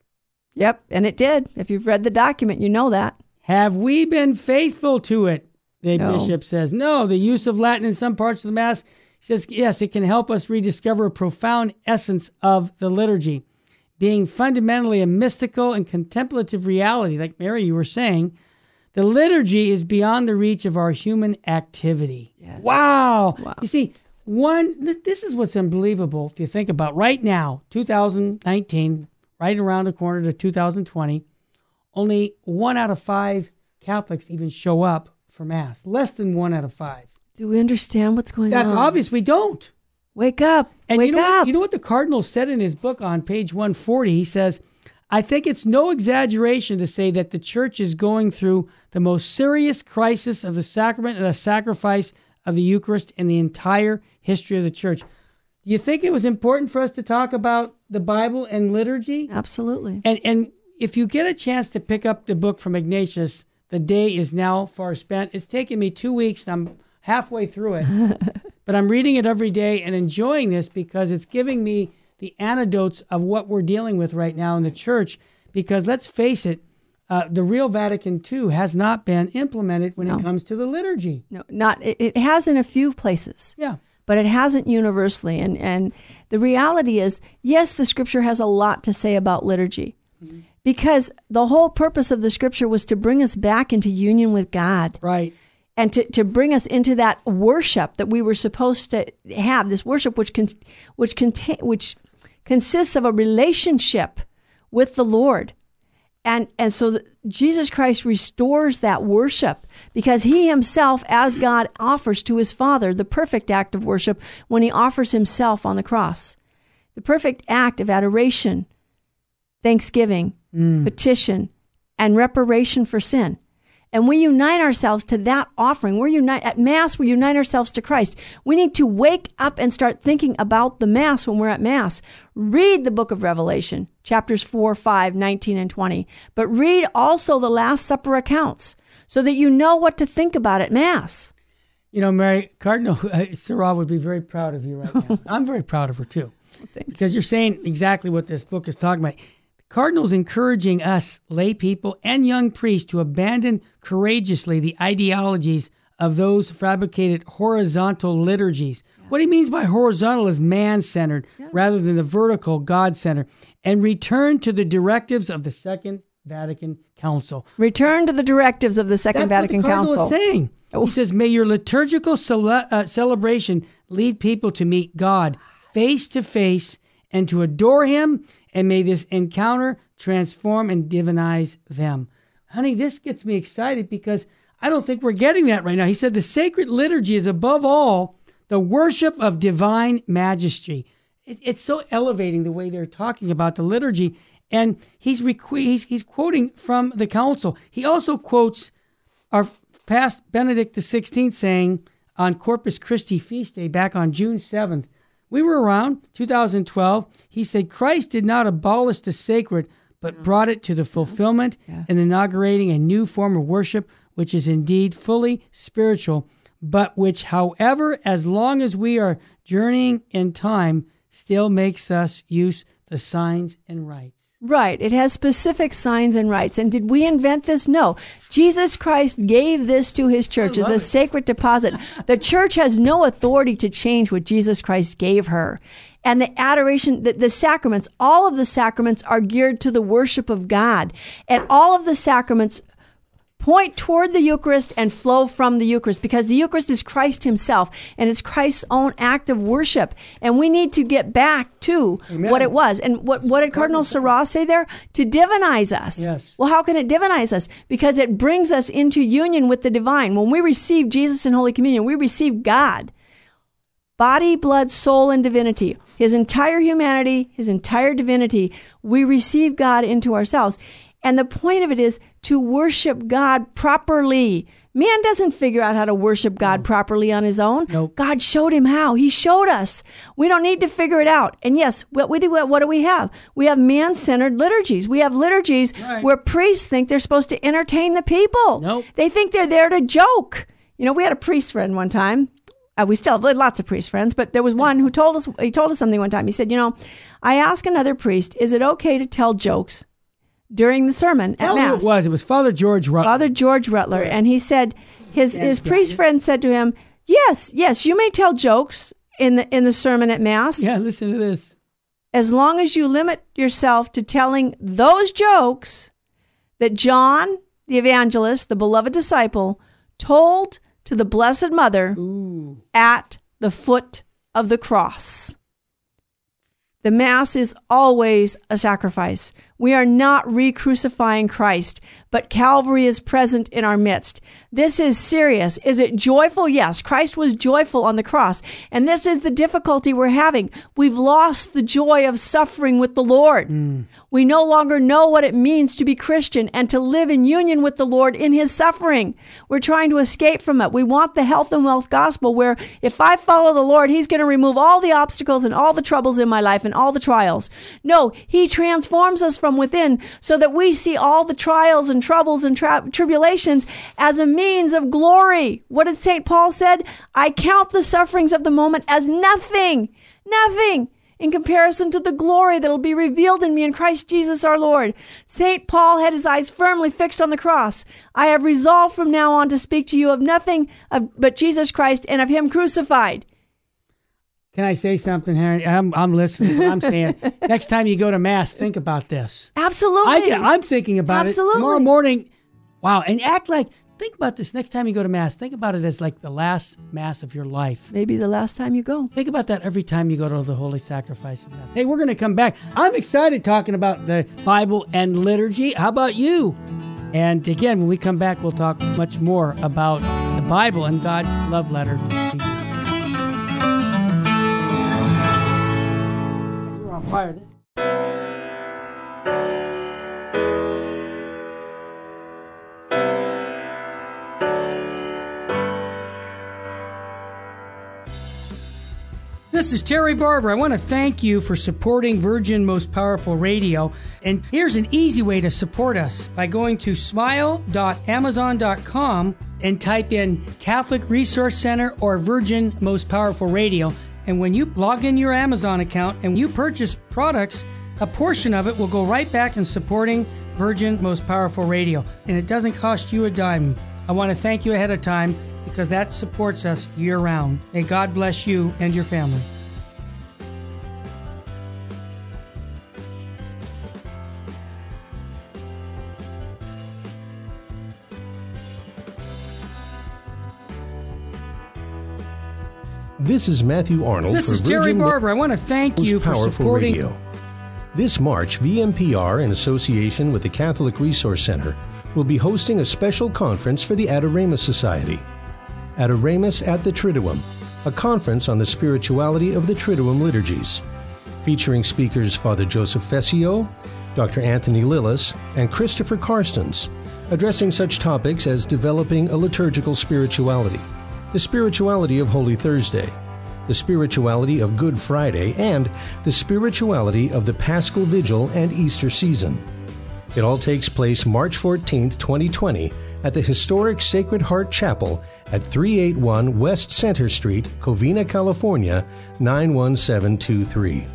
[0.53, 1.49] Yep, and it did.
[1.55, 3.17] If you've read the document, you know that.
[3.45, 5.47] Have we been faithful to it?
[5.83, 6.13] The No.
[6.17, 6.73] bishop says.
[6.73, 8.83] No, the use of Latin in some parts of the Mass
[9.19, 13.43] he says, yes, it can help us rediscover a profound essence of the liturgy,
[13.99, 17.19] being fundamentally a mystical and contemplative reality.
[17.19, 18.35] Like Mary, you were saying,
[18.93, 22.33] the liturgy is beyond the reach of our human activity.
[22.61, 23.35] Wow.
[23.61, 29.07] You see, one, th- this is what's unbelievable if you think about right now, 2019,
[29.39, 31.23] right around the corner to 2020
[31.95, 35.85] only one out of five Catholics even show up for Mass.
[35.85, 37.05] Less than one out of five.
[37.35, 38.75] Do we understand what's going That's on?
[38.75, 39.11] That's obvious.
[39.11, 39.71] We don't.
[40.13, 40.71] Wake up.
[40.87, 41.39] And Wake you know, up.
[41.41, 44.15] What, you know what the Cardinal said in his book on page 140?
[44.15, 44.61] He says,
[45.11, 49.31] I think it's no exaggeration to say that the church is going through the most
[49.31, 52.13] serious crisis of the sacrament and the sacrifice
[52.45, 55.01] of the Eucharist in the entire history of the church.
[55.01, 59.29] Do you think it was important for us to talk about the Bible and liturgy?
[59.31, 60.01] Absolutely.
[60.05, 63.79] And and if you get a chance to pick up the book from Ignatius, the
[63.79, 65.31] day is now far spent.
[65.33, 69.51] It's taken me two weeks, and I'm halfway through it, but I'm reading it every
[69.51, 74.13] day and enjoying this because it's giving me the antidotes of what we're dealing with
[74.13, 75.19] right now in the church.
[75.51, 76.61] Because let's face it,
[77.09, 81.23] uh, the real Vatican II has not been implemented when it comes to the liturgy.
[81.29, 83.55] No, not it, it has in a few places.
[83.57, 83.75] Yeah.
[84.05, 85.39] but it hasn't universally.
[85.39, 85.93] And, and
[86.29, 89.95] the reality is, yes, the scripture has a lot to say about liturgy
[90.65, 94.51] because the whole purpose of the scripture was to bring us back into union with
[94.51, 95.33] God Right.
[95.77, 99.05] and to, to bring us into that worship that we were supposed to
[99.37, 100.47] have, this worship which, con,
[100.97, 101.95] which, contain, which
[102.43, 104.19] consists of a relationship
[104.71, 105.53] with the Lord.
[106.25, 112.37] And, and so Jesus Christ restores that worship because he himself, as God, offers to
[112.37, 116.35] his Father the perfect act of worship when he offers himself on the cross.
[116.95, 118.65] The perfect act of adoration,
[119.61, 121.49] thanksgiving, petition,
[121.97, 123.37] and reparation for sin.
[123.91, 125.97] And we unite ourselves to that offering.
[125.99, 128.17] We're unite at Mass, we unite ourselves to Christ.
[128.43, 132.01] We need to wake up and start thinking about the Mass when we're at Mass.
[132.35, 136.07] Read the book of Revelation, chapters 4, 5, 19, and 20.
[136.35, 138.75] But read also the Last Supper accounts
[139.07, 141.31] so that you know what to think about at Mass.
[141.91, 145.19] You know, Mary Cardinal uh, Sarah would be very proud of you right now.
[145.27, 146.33] I'm very proud of her too,
[146.85, 149.15] because you're saying exactly what this book is talking about.
[149.75, 156.49] Cardinal's encouraging us, lay people and young priests, to abandon courageously the ideologies of those
[156.49, 158.83] fabricated horizontal liturgies.
[159.09, 163.27] What he means by horizontal is man centered rather than the vertical God centered,
[163.65, 167.45] and return to the directives of the Second Vatican Council.
[167.57, 170.15] Return to the directives of the Second That's Vatican what the Cardinal Council.
[170.17, 170.49] is saying.
[170.73, 175.35] He says, "May your liturgical cele- uh, celebration lead people to meet God
[175.73, 176.77] face to face
[177.11, 182.07] and to adore Him, and may this encounter transform and divinize them."
[182.47, 184.25] Honey, this gets me excited because
[184.61, 185.85] I don't think we're getting that right now.
[185.85, 188.15] He said the sacred liturgy is above all
[188.47, 190.85] the worship of divine majesty.
[191.25, 194.17] It, it's so elevating the way they're talking about the liturgy.
[194.51, 197.57] And he's, requ- he's, he's quoting from the council.
[197.69, 198.71] He also quotes
[199.31, 199.47] our
[199.85, 201.85] past Benedict XVI saying
[202.17, 204.85] on Corpus Christi feast day back on June 7th,
[205.29, 207.05] we were around 2012.
[207.29, 209.67] He said, Christ did not abolish the sacred,
[210.01, 211.57] but brought it to the fulfillment
[211.87, 216.27] and inaugurating a new form of worship, which is indeed fully spiritual,
[216.61, 222.65] but which, however, as long as we are journeying in time, still makes us use
[222.89, 224.24] the signs and rites.
[224.41, 224.79] Right.
[224.81, 226.57] It has specific signs and rites.
[226.57, 227.67] And did we invent this?
[227.67, 227.95] No.
[228.29, 230.79] Jesus Christ gave this to his church as a it.
[230.79, 231.73] sacred deposit.
[232.05, 235.59] the church has no authority to change what Jesus Christ gave her.
[236.03, 240.29] And the adoration, the, the sacraments, all of the sacraments are geared to the worship
[240.29, 240.93] of God.
[241.27, 242.61] And all of the sacraments
[243.45, 247.69] point toward the Eucharist and flow from the Eucharist because the Eucharist is Christ Himself
[247.95, 249.93] and it's Christ's own act of worship.
[250.19, 252.79] And we need to get back to what it was.
[252.79, 254.65] And what, what did Cardinal Sarah say there?
[254.93, 256.03] To divinize us.
[256.03, 256.33] Yes.
[256.39, 257.47] Well, how can it divinize us?
[257.67, 260.15] Because it brings us into union with the divine.
[260.15, 262.91] When we receive Jesus in Holy Communion, we receive God
[263.97, 265.77] body, blood, soul, and divinity.
[265.97, 268.53] His entire humanity, his entire divinity.
[268.81, 270.57] We receive God into ourselves.
[271.05, 274.47] And the point of it is to worship God properly.
[274.73, 277.67] Man doesn't figure out how to worship God properly on his own.
[277.69, 277.95] Nope.
[277.95, 278.95] God showed him how.
[278.95, 279.83] He showed us.
[280.17, 281.37] We don't need to figure it out.
[281.43, 283.11] And yes, what we do, what do we have?
[283.35, 284.89] We have man-centered liturgies.
[284.89, 286.03] We have liturgies Right.
[286.03, 288.61] where priests think they're supposed to entertain the people.
[288.61, 288.85] Nope.
[288.95, 290.47] They think they're there to joke.
[290.77, 292.29] You know, we had a priest friend one time.
[292.77, 295.29] Uh, we still have lots of priest friends, but there was one who told us
[295.39, 296.25] he told us something one time.
[296.25, 296.75] He said, "You know,
[297.23, 299.85] I asked another priest, is it okay to tell jokes
[300.53, 302.05] during the sermon at Tell who mass?" it was.
[302.05, 303.09] It was Father George Rutler.
[303.11, 304.75] Father George Rutler, and he said
[305.11, 306.73] his his priest friend said to him,
[307.05, 311.11] "Yes, yes, you may tell jokes in the in the sermon at mass, Yeah, listen
[311.13, 311.55] to this.
[312.13, 315.91] as long as you limit yourself to telling those jokes
[316.59, 319.59] that John, the evangelist, the beloved disciple,
[319.97, 322.61] told to the Blessed Mother Ooh.
[322.73, 324.03] at the foot
[324.33, 325.35] of the cross.
[326.83, 329.33] The Mass is always a sacrifice.
[329.57, 331.79] We are not re crucifying Christ,
[332.15, 334.21] but Calvary is present in our midst.
[334.49, 335.57] This is serious.
[335.65, 336.47] Is it joyful?
[336.47, 336.81] Yes.
[336.81, 338.41] Christ was joyful on the cross.
[338.71, 340.49] And this is the difficulty we're having.
[340.77, 343.49] We've lost the joy of suffering with the Lord.
[343.49, 343.83] Mm.
[344.11, 347.63] We no longer know what it means to be Christian and to live in union
[347.63, 349.13] with the Lord in his suffering.
[349.49, 350.71] We're trying to escape from it.
[350.71, 354.21] We want the health and wealth gospel where if I follow the Lord, he's going
[354.21, 356.99] to remove all the obstacles and all the troubles in my life and all the
[357.01, 357.49] trials.
[357.83, 362.43] No, he transforms us from within so that we see all the trials and troubles
[362.45, 363.65] and tra- tribulations
[363.97, 365.63] as a means of glory.
[365.67, 366.25] What did St.
[366.25, 366.83] Paul said?
[367.13, 369.89] I count the sufferings of the moment as nothing,
[370.25, 374.59] nothing in comparison to the glory that'll be revealed in me in Christ Jesus our
[374.59, 374.93] Lord.
[375.27, 375.67] St.
[375.67, 377.85] Paul had his eyes firmly fixed on the cross.
[378.13, 381.71] I have resolved from now on to speak to you of nothing of, but Jesus
[381.71, 383.25] Christ and of him crucified.
[384.55, 385.67] Can I say something, Harry?
[385.67, 386.63] I'm, I'm listening.
[386.63, 389.51] I'm saying next time you go to mass, think about this.
[389.57, 390.31] Absolutely.
[390.31, 391.29] I, I'm thinking about it.
[391.29, 391.51] Absolutely.
[391.51, 392.29] it tomorrow morning.
[392.81, 393.67] Wow, and act like
[393.99, 395.35] think about this next time you go to mass.
[395.35, 397.91] Think about it as like the last mass of your life.
[397.91, 399.07] Maybe the last time you go.
[399.07, 401.73] Think about that every time you go to the Holy Sacrifice of Mass.
[401.73, 402.55] Hey, we're going to come back.
[402.77, 405.73] I'm excited talking about the Bible and liturgy.
[405.73, 406.55] How about you?
[407.13, 409.99] And again, when we come back, we'll talk much more about
[410.35, 411.99] the Bible and God's love letter.
[417.15, 417.47] This-
[429.51, 430.51] This is Terry Barber.
[430.51, 433.93] I want to thank you for supporting Virgin Most Powerful Radio.
[434.25, 440.43] And here's an easy way to support us by going to smile.amazon.com and type in
[440.59, 443.93] Catholic Resource Center or Virgin Most Powerful Radio.
[444.27, 447.65] And when you log in your Amazon account and you purchase products,
[448.01, 452.03] a portion of it will go right back in supporting Virgin Most Powerful Radio.
[452.27, 453.75] And it doesn't cost you a dime.
[454.07, 457.59] I want to thank you ahead of time because that supports us year round.
[457.73, 459.41] May God bless you and your family.
[473.25, 475.31] This is Matthew Arnold This is Terry Virgin Barber.
[475.31, 476.93] I want to thank you for supporting.
[476.93, 477.17] Radio.
[477.95, 481.75] This March, VMPR, in association with the Catholic Resource Center,
[482.13, 485.19] will be hosting a special conference for the Adoramus Society.
[485.97, 487.39] Adoramus at the Triduum,
[487.85, 490.83] a conference on the spirituality of the Triduum liturgies,
[491.43, 493.67] featuring speakers Father Joseph Fessio,
[494.13, 494.41] Dr.
[494.41, 496.89] Anthony Lillis, and Christopher Carstens,
[497.31, 500.79] addressing such topics as developing a liturgical spirituality,
[501.31, 503.09] the spirituality of Holy Thursday,
[503.67, 505.89] the spirituality of Good Friday, and
[506.23, 509.63] the spirituality of the Paschal Vigil and Easter season.
[510.35, 512.91] It all takes place March 14, 2020,
[513.23, 519.05] at the historic Sacred Heart Chapel at 381 West Center Street, Covina, California,
[519.39, 521.05] 91723.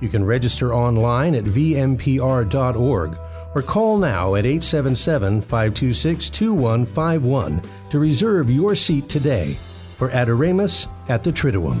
[0.00, 3.18] You can register online at vmpr.org
[3.54, 9.56] or call now at 877 526 2151 to reserve your seat today
[9.96, 11.80] for Adoramus at the Triduum.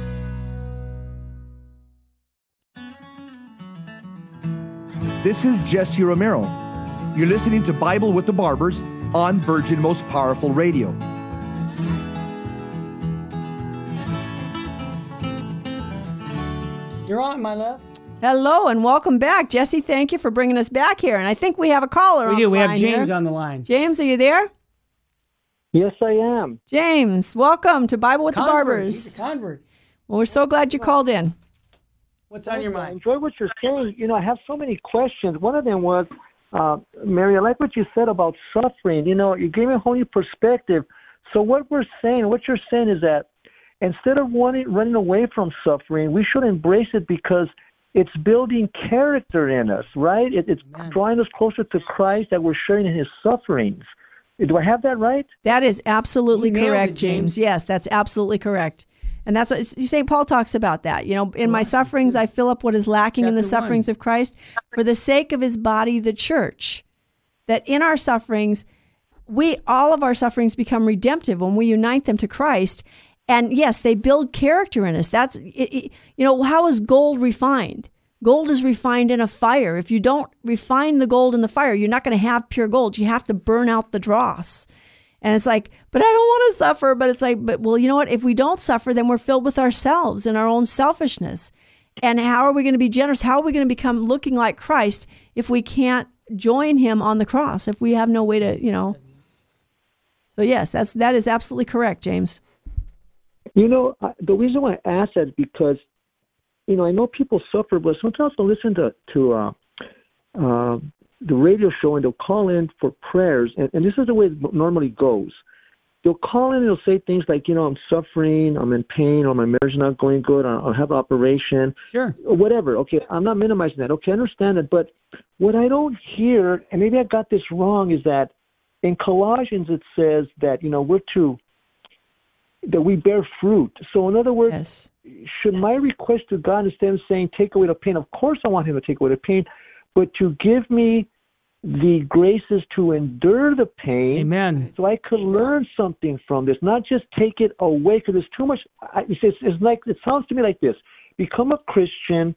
[5.23, 6.41] This is Jesse Romero.
[7.15, 8.79] You're listening to Bible with the Barbers
[9.13, 10.89] on Virgin Most Powerful Radio.
[17.07, 17.81] You're on, my love.
[18.21, 19.81] Hello and welcome back, Jesse.
[19.81, 21.17] Thank you for bringing us back here.
[21.17, 22.27] And I think we have a caller.
[22.27, 22.43] We on do.
[22.43, 23.15] the We have James here.
[23.15, 23.63] on the line.
[23.63, 24.49] James, are you there?
[25.73, 26.59] Yes, I am.
[26.67, 29.03] James, welcome to Bible with the Barbers.
[29.03, 29.63] He's a convert.
[30.07, 31.33] Well, we're so glad you called in.
[32.31, 32.81] What's on your mind?
[32.81, 33.01] I mind?
[33.05, 33.95] enjoy what you're saying.
[33.97, 35.37] You know, I have so many questions.
[35.39, 36.05] One of them was,
[36.53, 39.05] uh, Mary, I like what you said about suffering.
[39.05, 40.85] You know, you gave me a whole new perspective.
[41.33, 43.25] So what we're saying, what you're saying is that
[43.81, 47.49] instead of wanting, running away from suffering, we should embrace it because
[47.95, 50.33] it's building character in us, right?
[50.33, 50.89] It, it's Amen.
[50.91, 53.83] drawing us closer to Christ that we're sharing in His sufferings.
[54.39, 55.27] Do I have that right?
[55.43, 57.35] That is absolutely correct, it, James.
[57.35, 57.37] James.
[57.37, 58.85] Yes, that's absolutely correct.
[59.25, 60.07] And that's what St.
[60.07, 61.05] Paul talks about that.
[61.05, 63.61] You know, in my sufferings, I fill up what is lacking in the Chapter one.
[63.63, 64.35] sufferings of Christ
[64.73, 66.83] for the sake of his body, the church.
[67.47, 68.65] That in our sufferings,
[69.27, 72.83] we, all of our sufferings become redemptive when we unite them to Christ.
[73.27, 75.07] And yes, they build character in us.
[75.07, 77.89] That's, it, it, you know, how is gold refined?
[78.23, 79.77] Gold is refined in a fire.
[79.77, 82.67] If you don't refine the gold in the fire, you're not going to have pure
[82.67, 82.97] gold.
[82.97, 84.67] You have to burn out the dross.
[85.21, 86.95] And it's like, but I don't want to suffer.
[86.95, 88.09] But it's like, but well, you know what?
[88.09, 91.51] If we don't suffer, then we're filled with ourselves and our own selfishness.
[92.01, 93.21] And how are we going to be generous?
[93.21, 97.17] How are we going to become looking like Christ if we can't join him on
[97.17, 97.67] the cross?
[97.67, 98.95] If we have no way to, you know.
[100.27, 102.39] So yes, that's that is absolutely correct, James.
[103.53, 105.75] You know, the reason why I ask that is because,
[106.67, 109.51] you know, I know people suffer, but sometimes I listen to to uh,
[110.39, 110.79] uh,
[111.27, 114.27] the radio show and they'll call in for prayers, and, and this is the way
[114.27, 115.31] it normally goes.
[116.03, 119.25] They'll call in and they'll say things like, you know, I'm suffering, I'm in pain,
[119.27, 122.15] or my marriage is not going good, or I'll have an operation, Sure.
[122.25, 122.75] or whatever.
[122.77, 123.91] Okay, I'm not minimizing that.
[123.91, 124.89] Okay, I understand it, but
[125.37, 128.31] what I don't hear, and maybe I got this wrong, is that
[128.81, 131.37] in Colossians it says that you know we're to
[132.67, 133.71] that we bear fruit.
[133.93, 134.91] So in other words, Yes.
[135.41, 138.47] should my request to God instead of saying take away the pain, of course I
[138.49, 139.45] want Him to take away the pain,
[139.95, 141.07] but to give me
[141.63, 144.73] the graces to endure the pain, Amen.
[144.75, 148.47] so I could learn something from this, not just take it away because it's too
[148.47, 148.59] much.
[148.81, 150.75] I, it's, it's, like it sounds to me like this:
[151.17, 152.35] become a Christian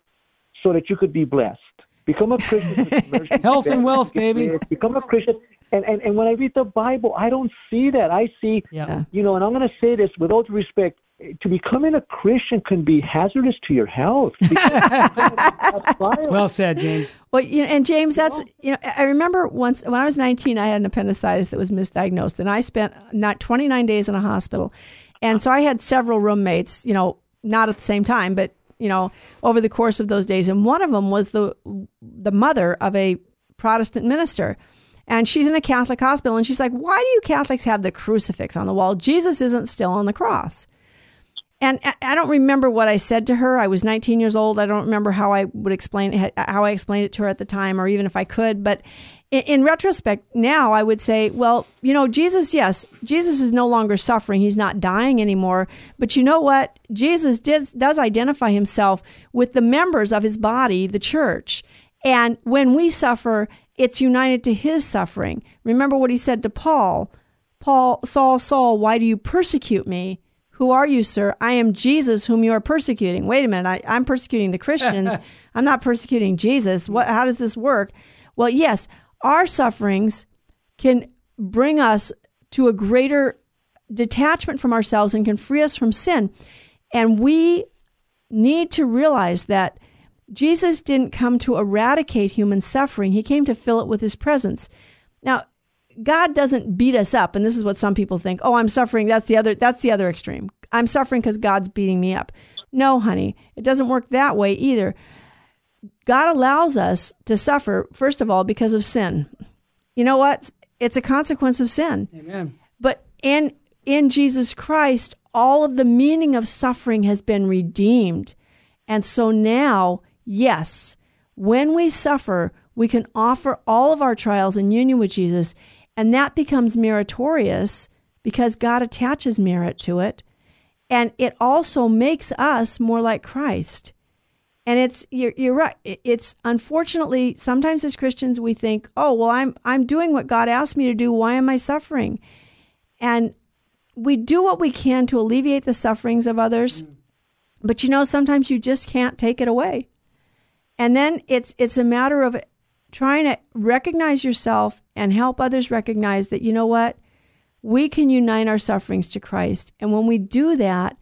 [0.62, 1.58] so that you could be blessed.
[2.04, 2.74] Become a Christian.
[2.76, 4.50] so that your marriage can be Health and wealth, baby.
[4.68, 5.40] Become a Christian.
[5.72, 8.10] And, and and when I read the Bible, I don't see that.
[8.10, 9.04] I see, Yeah.
[9.10, 11.00] you know, and I'm going to say this with all due respect:
[11.40, 14.34] to becoming a Christian can be hazardous to your health.
[15.98, 17.08] Well said, James.
[17.32, 20.58] Well, you know, and James, that's you know, I remember once when I was 19,
[20.58, 24.20] I had an appendicitis that was misdiagnosed, and I spent not 29 days in a
[24.20, 24.72] hospital,
[25.22, 28.88] and so I had several roommates, you know, not at the same time, but you
[28.88, 29.10] know,
[29.42, 31.54] over the course of those days, and one of them was the
[32.02, 33.16] the mother of a
[33.56, 34.56] Protestant minister.
[35.06, 37.90] And she's in a Catholic hospital, and she's like, "Why do you Catholics have the
[37.90, 38.94] crucifix on the wall?
[38.94, 40.66] Jesus isn't still on the cross."
[41.64, 43.58] And I- don't remember what I said to her.
[43.58, 44.58] I was 19 years old.
[44.58, 47.46] I don't remember how I would explain how I explained it to her at the
[47.46, 48.62] time, or even if I could.
[48.62, 48.82] But
[49.30, 53.66] in, in retrospect, now I would say, well, you know, Jesus, yes, Jesus is no
[53.66, 54.42] longer suffering.
[54.42, 55.66] He's not dying anymore.
[55.98, 56.78] But you know what?
[56.92, 61.64] Jesus did, does identify himself with the members of his body, the church.
[62.04, 65.42] And when we suffer, it's united to his suffering.
[65.64, 67.10] Remember what he said to Paul
[67.64, 70.20] Paul, Saul, Saul, why do you persecute me?
[70.54, 71.34] Who are you, sir?
[71.40, 73.26] I am Jesus whom you are persecuting.
[73.26, 75.16] Wait a minute, I, I'm persecuting the Christians.
[75.54, 76.88] I'm not persecuting Jesus.
[76.88, 77.90] What, how does this work?
[78.36, 78.86] Well, yes,
[79.22, 80.26] our sufferings
[80.78, 82.12] can bring us
[82.52, 83.38] to a greater
[83.92, 86.30] detachment from ourselves and can free us from sin.
[86.92, 87.64] And we
[88.30, 89.78] need to realize that
[90.32, 94.68] Jesus didn't come to eradicate human suffering, He came to fill it with His presence.
[95.20, 95.42] Now,
[96.02, 98.40] God doesn't beat us up, and this is what some people think.
[98.42, 99.06] Oh, I'm suffering.
[99.06, 99.54] That's the other.
[99.54, 100.50] That's the other extreme.
[100.72, 102.32] I'm suffering because God's beating me up.
[102.72, 104.94] No, honey, it doesn't work that way either.
[106.06, 109.28] God allows us to suffer, first of all, because of sin.
[109.94, 110.50] You know what?
[110.80, 112.08] It's a consequence of sin.
[112.14, 112.58] Amen.
[112.80, 113.52] But in
[113.84, 118.34] in Jesus Christ, all of the meaning of suffering has been redeemed.
[118.88, 120.96] And so now, yes,
[121.34, 125.54] when we suffer, we can offer all of our trials in union with Jesus,
[125.96, 127.88] and that becomes meritorious
[128.22, 130.22] because God attaches merit to it.
[130.90, 133.92] And it also makes us more like Christ.
[134.66, 135.76] And it's you're, you're right.
[135.84, 140.76] It's unfortunately sometimes as Christians we think, "Oh, well I'm I'm doing what God asked
[140.76, 141.12] me to do.
[141.12, 142.18] Why am I suffering?"
[142.98, 143.34] And
[143.94, 146.82] we do what we can to alleviate the sufferings of others.
[146.82, 146.94] Mm.
[147.62, 149.88] But you know, sometimes you just can't take it away.
[150.78, 152.36] And then it's it's a matter of
[152.94, 156.96] trying to recognize yourself and help others recognize that you know what?
[157.60, 159.72] We can unite our sufferings to Christ.
[159.80, 160.96] And when we do that,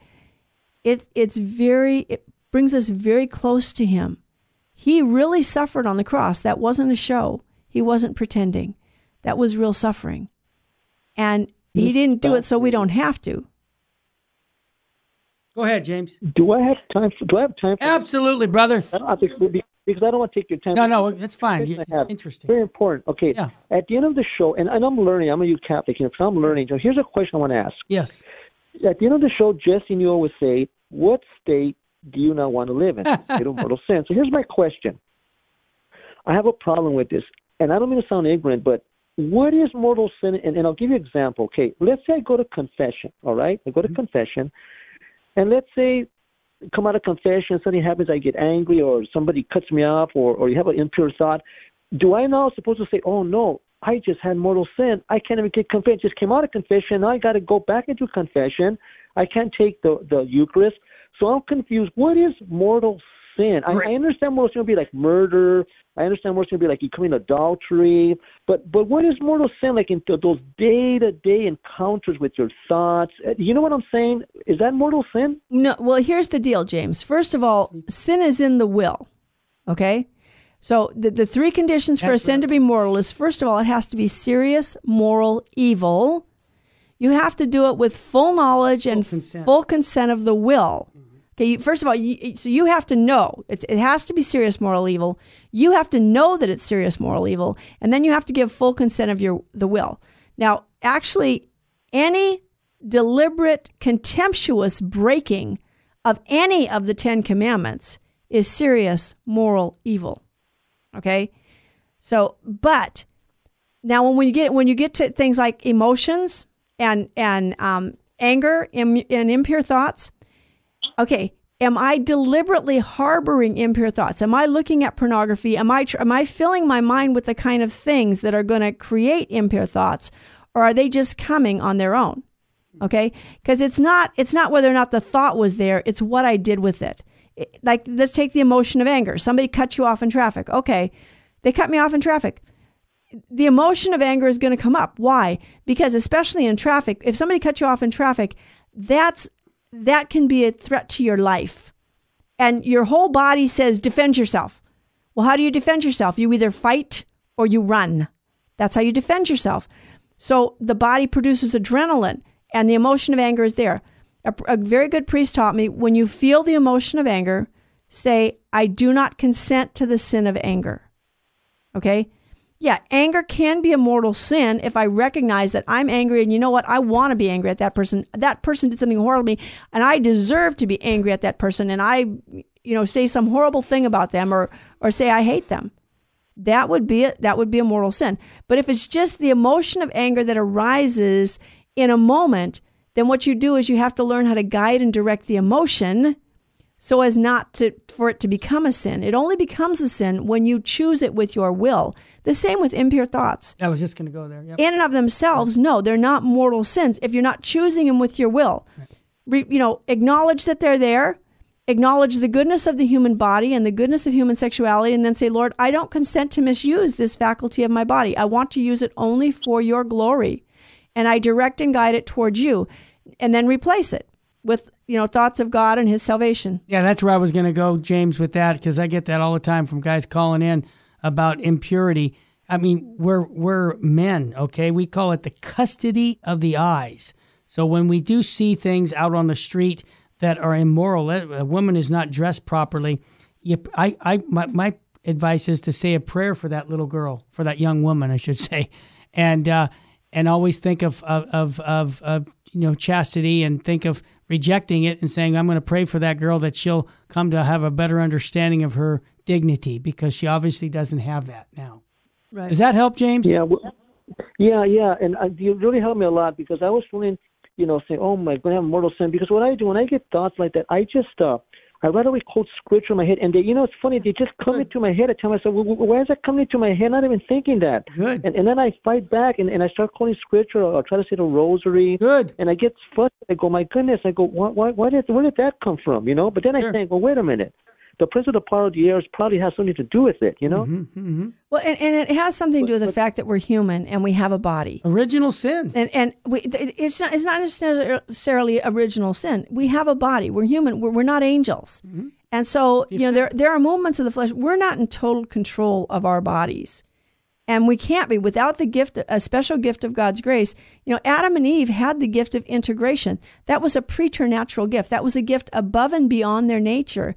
[0.85, 4.19] it, it's very it brings us very close to him.
[4.73, 6.41] He really suffered on the cross.
[6.41, 7.45] That wasn't a show.
[7.69, 8.75] He wasn't pretending.
[9.21, 10.29] That was real suffering.
[11.15, 13.47] And he didn't do it so we don't have to.
[15.55, 16.17] Go ahead, James.
[16.35, 17.11] Do I have time?
[17.19, 17.77] For, do I have time?
[17.77, 18.83] For Absolutely, brother.
[18.93, 20.75] I don't have to, because I don't want to take your time.
[20.75, 21.67] No, no, that's fine.
[21.91, 22.09] Have.
[22.09, 22.47] interesting.
[22.47, 23.07] Very important.
[23.09, 23.33] Okay.
[23.35, 23.51] Yeah.
[23.71, 25.31] At the end of the show, and, and I'm learning.
[25.31, 26.69] I'm a youth Catholic here, so I'm learning.
[26.71, 27.75] So here's a question I want to ask.
[27.89, 28.23] Yes.
[28.89, 31.77] At the end of the show, Jesse Newell would say, "What state
[32.11, 34.05] do you not want to live in?" State of mortal sin.
[34.07, 34.99] So here's my question.
[36.27, 37.25] I have a problem with this,
[37.59, 38.85] and I don't mean to sound ignorant, but
[39.17, 40.37] what is mortal sin?
[40.43, 41.47] And, and I'll give you an example.
[41.47, 43.13] Okay, let's say I go to confession.
[43.23, 43.97] All right, I go to mm-hmm.
[43.97, 44.51] confession,
[45.37, 46.07] and let's say
[46.75, 50.35] come out of confession, something happens, I get angry, or somebody cuts me off, or
[50.35, 51.41] or you have an impure thought.
[51.99, 55.03] Do I now supposed to say, "Oh no, I just had mortal sin.
[55.09, 56.01] I can't even get confession.
[56.01, 57.01] Just came out of confession.
[57.01, 58.79] Now I got to go back into confession.
[59.17, 60.77] I can't take the the Eucharist."
[61.19, 61.93] So I'm confused.
[61.95, 63.01] What is mortal
[63.37, 63.61] sin?
[63.67, 65.65] I, I understand mortal sin would be like murder.
[65.97, 68.17] I understand mortal sin would be like you commit adultery.
[68.47, 72.33] But but what is mortal sin like in th- those day to day encounters with
[72.39, 73.13] your thoughts?
[73.27, 74.23] Uh, You know what I'm saying?
[74.47, 75.41] Is that mortal sin?
[75.51, 77.03] No, well, here's the deal, James.
[77.03, 79.09] First of all, sin is in the will.
[79.69, 80.09] Okay?
[80.61, 83.59] So the, the three conditions for a sin to be mortal is first of all,
[83.59, 86.27] it has to be serious moral evil.
[86.99, 89.45] You have to do it with full knowledge and consent.
[89.45, 90.92] full consent of the will.
[91.35, 94.15] Okay, you, first of all, you, so you have to know it, it has to
[94.15, 95.19] be serious moral evil.
[95.51, 98.53] You have to know that it's serious moral evil, and then you have to give
[98.53, 100.01] full consent of your the will.
[100.37, 101.49] Now, actually,
[101.93, 102.43] any
[102.87, 105.59] deliberate, contemptuous breaking
[106.05, 110.23] of any of the Ten Commandments is serious moral evil.
[110.97, 111.31] Okay,
[111.99, 113.07] so but
[113.83, 116.47] now when you get when you get to things like emotions
[116.79, 120.11] and and um, anger and impure thoughts,
[121.03, 124.23] okay, am I deliberately harboring impure thoughts?
[124.23, 125.57] Am I looking at pornography?
[125.57, 128.43] Am I tr- am I filling my mind with the kind of things that are
[128.43, 130.11] going to create impure thoughts,
[130.55, 132.23] or are they just coming on their own?
[132.81, 136.25] Okay, because it's not it's not whether or not the thought was there; it's what
[136.25, 137.03] I did with it.
[137.37, 139.19] It- Like let's take the emotion of anger.
[139.19, 140.49] Somebody cut you off in traffic.
[140.49, 140.91] Okay,
[141.43, 142.43] they cut me off in traffic
[143.31, 144.99] the emotion of anger is going to come up.
[144.99, 145.39] Why?
[145.67, 148.35] Because especially in traffic, if somebody cut you off in traffic,
[148.75, 149.29] that's
[149.73, 151.73] that can be a threat to your life.
[152.39, 154.63] And your whole body says defend yourself.
[155.15, 156.19] Well, how do you defend yourself?
[156.19, 157.05] You either fight
[157.37, 158.09] or you run.
[158.57, 159.69] That's how you defend yourself.
[160.19, 163.83] So the body produces adrenaline and the emotion of anger is there.
[164.25, 167.49] A, a very good priest taught me when you feel the emotion of anger,
[167.89, 170.83] say, I do not consent to the sin of anger.
[171.75, 172.11] Okay?
[172.63, 176.39] Yeah, anger can be a mortal sin if I recognize that I'm angry and you
[176.39, 176.65] know what?
[176.69, 178.07] I want to be angry at that person.
[178.13, 181.41] That person did something horrible to me and I deserve to be angry at that
[181.41, 184.49] person and I, you know, say some horrible thing about them or
[184.81, 185.73] or say I hate them.
[186.37, 188.17] That would be a, that would be a mortal sin.
[188.47, 191.41] But if it's just the emotion of anger that arises
[191.75, 192.61] in a moment,
[192.95, 195.35] then what you do is you have to learn how to guide and direct the
[195.35, 196.15] emotion
[196.85, 199.05] so as not to for it to become a sin.
[199.05, 201.95] It only becomes a sin when you choose it with your will.
[202.25, 203.55] The same with impure thoughts.
[203.61, 204.43] I was just going to go there.
[204.43, 204.59] Yep.
[204.59, 208.19] In and of themselves, no, they're not mortal sins if you're not choosing them with
[208.19, 208.67] your will.
[209.27, 211.21] Re, you know, acknowledge that they're there,
[211.69, 215.15] acknowledge the goodness of the human body and the goodness of human sexuality, and then
[215.15, 218.17] say, Lord, I don't consent to misuse this faculty of my body.
[218.17, 220.43] I want to use it only for your glory.
[220.97, 222.67] And I direct and guide it towards you.
[223.21, 224.09] And then replace it
[224.43, 226.61] with, you know, thoughts of God and his salvation.
[226.67, 229.21] Yeah, that's where I was going to go, James, with that because I get that
[229.21, 230.67] all the time from guys calling in
[231.03, 232.17] about impurity.
[232.49, 234.71] I mean, we're we're men, okay?
[234.71, 237.15] We call it the custody of the eyes.
[237.47, 239.85] So when we do see things out on the street
[240.23, 241.11] that are immoral.
[241.11, 243.03] A woman is not dressed properly.
[243.43, 244.75] You, I, I, my, my
[245.05, 248.19] advice is to say a prayer for that little girl, for that young woman, I
[248.19, 248.71] should say,
[249.13, 249.69] and uh,
[250.13, 254.01] and always think of of, of of of you know chastity and think of
[254.33, 257.45] rejecting it and saying I'm going to pray for that girl that she'll come to
[257.45, 261.83] have a better understanding of her dignity because she obviously doesn't have that now.
[262.33, 262.49] Right.
[262.49, 263.27] Does that help, James?
[263.27, 263.61] Yeah, well,
[264.39, 267.19] yeah, yeah, and uh, you really helped me a lot because I was feeling,
[267.59, 269.67] you know, saying, "Oh my, God, I have a mortal sin." Because what I do
[269.67, 271.37] when I get thoughts like that, I just uh,
[271.85, 273.99] I right away quote scripture in my head, and they, you know, it's funny.
[273.99, 274.67] They just come Good.
[274.67, 275.11] into my head.
[275.11, 277.85] I tell myself, well, "Why is that coming into my head?" Not even thinking that.
[277.97, 278.25] Good.
[278.25, 280.99] And and then I fight back, and, and I start quoting scripture, or, or try
[280.99, 281.97] to say the rosary.
[281.99, 282.35] Good.
[282.39, 283.27] And I get frustrated.
[283.31, 284.49] I go, "My goodness!" I go, "Why?
[284.49, 284.71] Why?
[284.71, 285.05] Why did?
[285.09, 286.31] Where did that come from?" You know.
[286.31, 286.69] But then Sure.
[286.69, 287.53] I think, "Well, wait a minute."
[287.99, 290.37] The prince of the power of the air probably has something to do with it.
[290.41, 290.65] You know.
[290.65, 291.29] Mm-hmm.
[291.51, 294.03] Well, and, and it has something to do with the fact that we're human and
[294.03, 294.81] we have a body.
[294.85, 295.73] Original sin.
[295.75, 299.47] And and we, it's not it's not necessarily original sin.
[299.51, 300.31] We have a body.
[300.31, 300.81] We're human.
[300.81, 301.83] We're, we're not angels.
[302.33, 304.33] And so you know there there are moments of the flesh.
[304.33, 306.83] We're not in total control of our bodies,
[307.47, 310.55] and we can't be without the gift, a special gift of God's grace.
[310.87, 313.19] You know, Adam and Eve had the gift of integration.
[313.47, 314.89] That was a preternatural gift.
[314.89, 317.15] That was a gift above and beyond their nature.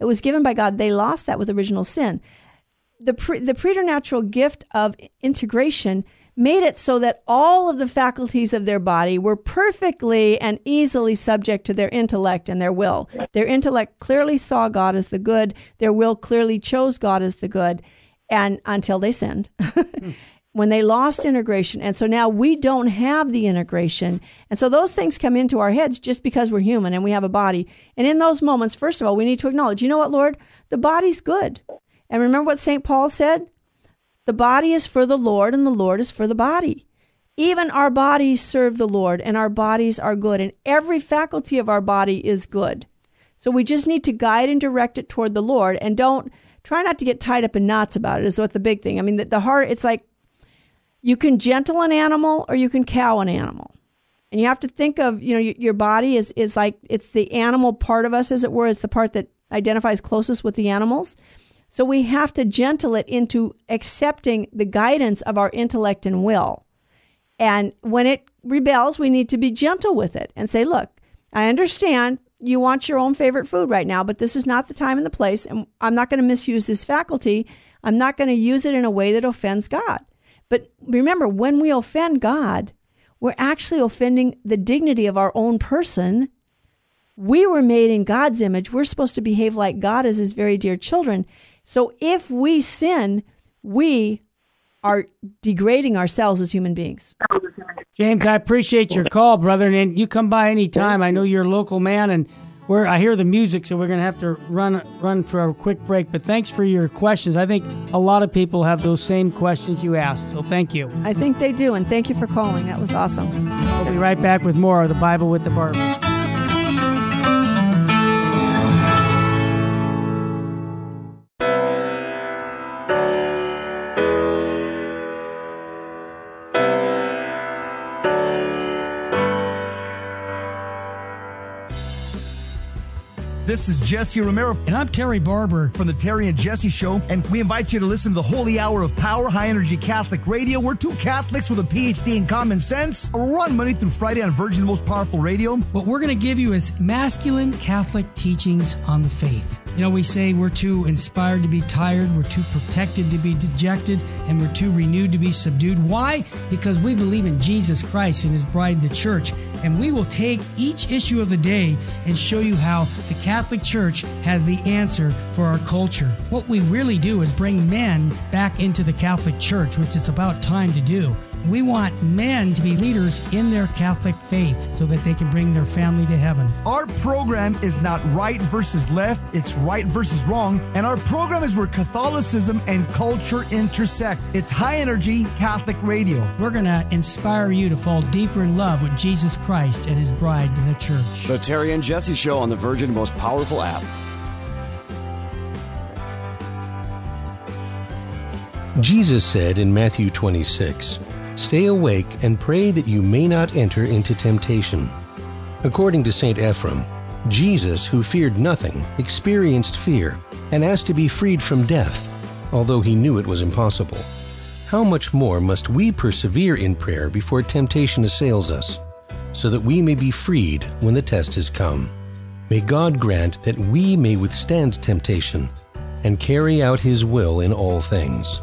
[0.00, 0.78] It was given by God.
[0.78, 2.20] They lost that with original sin
[3.00, 6.04] the pre, the preternatural gift of integration
[6.36, 11.14] made it so that all of the faculties of their body were perfectly and easily
[11.14, 13.08] subject to their intellect and their will.
[13.32, 17.48] Their intellect clearly saw God as the good, their will clearly chose God as the
[17.48, 17.82] good,
[18.30, 19.50] and until they sinned.
[20.58, 21.80] when they lost integration.
[21.80, 24.20] And so now we don't have the integration.
[24.50, 27.24] And so those things come into our heads just because we're human and we have
[27.24, 27.68] a body.
[27.96, 30.36] And in those moments, first of all, we need to acknowledge, you know what, Lord?
[30.68, 31.60] The body's good.
[32.10, 32.82] And remember what St.
[32.82, 33.48] Paul said?
[34.26, 36.86] The body is for the Lord, and the Lord is for the body.
[37.36, 41.68] Even our bodies serve the Lord, and our bodies are good, and every faculty of
[41.68, 42.84] our body is good.
[43.36, 46.32] So we just need to guide and direct it toward the Lord, and don't
[46.64, 48.26] try not to get tied up in knots about it.
[48.26, 48.98] Is what the big thing.
[48.98, 49.70] I mean, the, the heart.
[49.70, 50.04] It's like
[51.02, 53.74] you can gentle an animal or you can cow an animal,
[54.30, 57.32] and you have to think of you know your, body is is like it's the
[57.32, 58.66] animal part of us, as it were.
[58.66, 61.16] It's the part that identifies closest with the animals.
[61.68, 66.64] So we have to gentle it into accepting the guidance of our intellect and will.
[67.38, 70.90] And when it rebels, we need to be gentle with it and say, look,
[71.32, 74.74] I understand you want your own favorite food right now, but this is not the
[74.74, 75.44] time and the place.
[75.44, 77.46] And I'm not going to misuse this faculty.
[77.84, 80.00] I'm not going to use it in a way that offends God.
[80.48, 82.72] But remember, when we offend God,
[83.20, 86.28] we're actually offending the dignity of our own person.
[87.16, 88.72] We were made in God's image.
[88.72, 91.26] We're supposed to behave like God as his very dear children.
[91.64, 93.24] So if we sin,
[93.62, 94.22] we
[94.84, 95.06] are
[95.42, 97.14] degrading ourselves as human beings.
[97.94, 99.68] James, I appreciate your call, brother.
[99.68, 101.02] And you come by any time.
[101.02, 102.28] I know you're a local man, and
[102.68, 105.54] we're, I hear the music, so we're going to have to run run for a
[105.54, 106.12] quick break.
[106.12, 107.36] But thanks for your questions.
[107.36, 110.30] I think a lot of people have those same questions you asked.
[110.30, 110.90] So thank you.
[111.04, 112.66] I think they do, and thank you for calling.
[112.66, 113.30] That was awesome.
[113.30, 116.17] We'll be right back with more of the Bible with the Barber.
[133.48, 135.70] This is Jesse Romero And I'm Terry Barber.
[135.72, 138.58] from the Terry and Jesse Show, and we invite you to listen to the Holy
[138.58, 140.60] Hour of Power, High Energy Catholic Radio.
[140.60, 143.10] We're two Catholics with a PhD in common sense.
[143.10, 145.56] We're on Monday through Friday on Virgin Most Powerful Radio.
[145.72, 149.58] What we're going to give you is masculine Catholic teachings on the faith.
[149.78, 153.34] You know, we say we're too inspired to be tired, we're too protected to be
[153.34, 155.78] dejected, and we're too renewed to be subdued.
[155.78, 156.24] Why?
[156.50, 159.32] Because we believe in Jesus Christ and His bride, the church.
[159.62, 163.62] And we will take each issue of the day and show you how the Catholic
[163.62, 166.14] Church has the answer for our culture.
[166.30, 170.42] What we really do is bring men back into the Catholic Church, which it's about
[170.42, 171.14] time to do.
[171.46, 175.54] We want men to be leaders in their Catholic faith so that they can bring
[175.54, 176.48] their family to heaven.
[176.66, 180.60] Our program is not right versus left, it's right versus wrong.
[180.74, 184.22] And our program is where Catholicism and culture intersect.
[184.34, 186.28] It's high energy Catholic radio.
[186.38, 190.12] We're going to inspire you to fall deeper in love with Jesus Christ and his
[190.12, 191.26] bride, the church.
[191.26, 193.82] The Terry and Jesse Show on the Virgin Most Powerful app.
[198.80, 201.00] Jesus said in Matthew 26,
[201.38, 204.90] Stay awake and pray that you may not enter into temptation.
[205.62, 206.36] According to St.
[206.36, 206.84] Ephrem,
[207.28, 210.18] Jesus, who feared nothing, experienced fear
[210.50, 212.08] and asked to be freed from death,
[212.52, 213.98] although he knew it was impossible.
[214.66, 218.80] How much more must we persevere in prayer before temptation assails us,
[219.32, 221.88] so that we may be freed when the test has come?
[222.50, 225.48] May God grant that we may withstand temptation
[226.02, 228.42] and carry out His will in all things.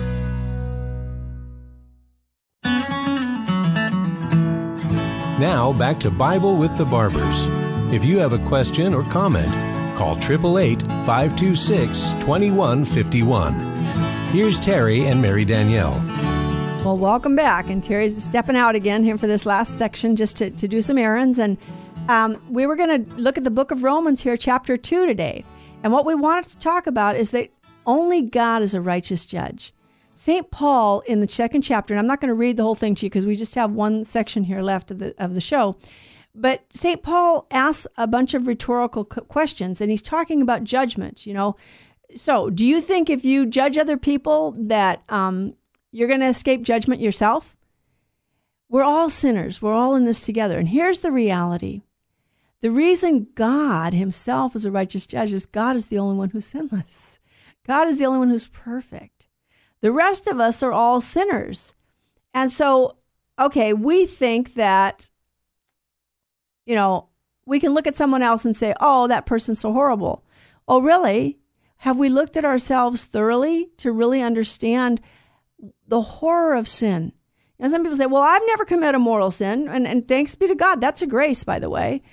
[5.41, 7.45] Now back to Bible with the Barbers.
[7.91, 9.51] If you have a question or comment,
[9.97, 13.59] call 888 526 2151.
[14.29, 15.99] Here's Terry and Mary Danielle.
[16.85, 17.71] Well, welcome back.
[17.71, 20.99] And Terry's stepping out again here for this last section just to, to do some
[20.99, 21.39] errands.
[21.39, 21.57] And
[22.07, 25.43] um, we were going to look at the book of Romans here, chapter 2 today.
[25.81, 27.49] And what we wanted to talk about is that
[27.87, 29.73] only God is a righteous judge.
[30.21, 30.51] St.
[30.51, 33.07] Paul in the second chapter, and I'm not going to read the whole thing to
[33.07, 35.77] you because we just have one section here left of the, of the show.
[36.35, 37.01] But St.
[37.01, 41.55] Paul asks a bunch of rhetorical questions, and he's talking about judgment, you know.
[42.15, 45.55] So, do you think if you judge other people that um,
[45.91, 47.57] you're going to escape judgment yourself?
[48.69, 49.59] We're all sinners.
[49.59, 50.59] We're all in this together.
[50.59, 51.81] And here's the reality
[52.61, 56.45] the reason God Himself is a righteous judge is God is the only one who's
[56.45, 57.19] sinless.
[57.65, 59.20] God is the only one who's perfect.
[59.81, 61.75] The rest of us are all sinners.
[62.33, 62.97] And so,
[63.37, 65.09] okay, we think that,
[66.65, 67.09] you know,
[67.45, 70.23] we can look at someone else and say, oh, that person's so horrible.
[70.67, 71.39] Oh, really?
[71.77, 75.01] Have we looked at ourselves thoroughly to really understand
[75.87, 77.11] the horror of sin?
[77.59, 79.67] And some people say, well, I've never committed a mortal sin.
[79.67, 80.79] And, and thanks be to God.
[80.79, 82.03] That's a grace, by the way.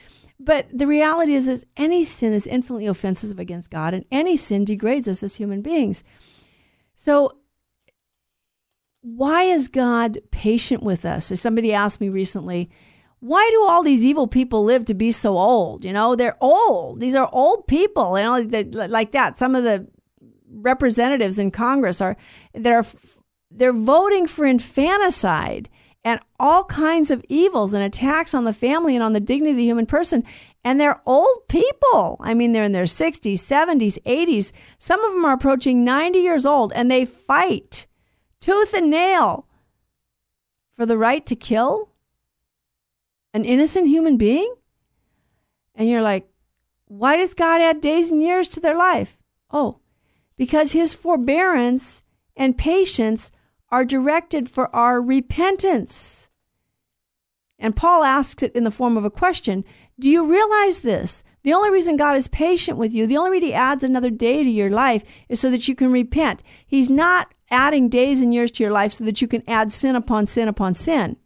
[0.40, 4.64] But the reality is, is any sin is infinitely offensive against God, and any sin
[4.64, 6.04] degrades us as human beings.
[6.96, 7.38] So
[9.16, 11.32] why is God patient with us?
[11.32, 12.70] As somebody asked me recently,
[13.20, 15.84] why do all these evil people live to be so old?
[15.84, 17.00] You know, they're old.
[17.00, 19.38] These are old people, you know, like that.
[19.38, 19.86] Some of the
[20.50, 22.16] representatives in Congress are
[22.54, 22.84] they're
[23.50, 25.68] they're voting for infanticide
[26.04, 29.56] and all kinds of evils and attacks on the family and on the dignity of
[29.56, 30.22] the human person.
[30.64, 32.18] And they're old people.
[32.20, 34.52] I mean, they're in their 60s, 70s, 80s.
[34.78, 37.87] Some of them are approaching 90 years old and they fight
[38.40, 39.46] tooth and nail
[40.72, 41.90] for the right to kill
[43.34, 44.54] an innocent human being?
[45.74, 46.28] And you're like,
[46.86, 49.18] why does God add days and years to their life?
[49.50, 49.80] Oh,
[50.36, 52.02] because his forbearance
[52.36, 53.30] and patience
[53.70, 56.30] are directed for our repentance.
[57.58, 59.64] And Paul asks it in the form of a question
[59.98, 61.24] Do you realize this?
[61.42, 64.42] The only reason God is patient with you, the only reason He adds another day
[64.42, 66.42] to your life is so that you can repent.
[66.66, 69.96] He's not adding days and years to your life so that you can add sin
[69.96, 71.16] upon sin upon sin.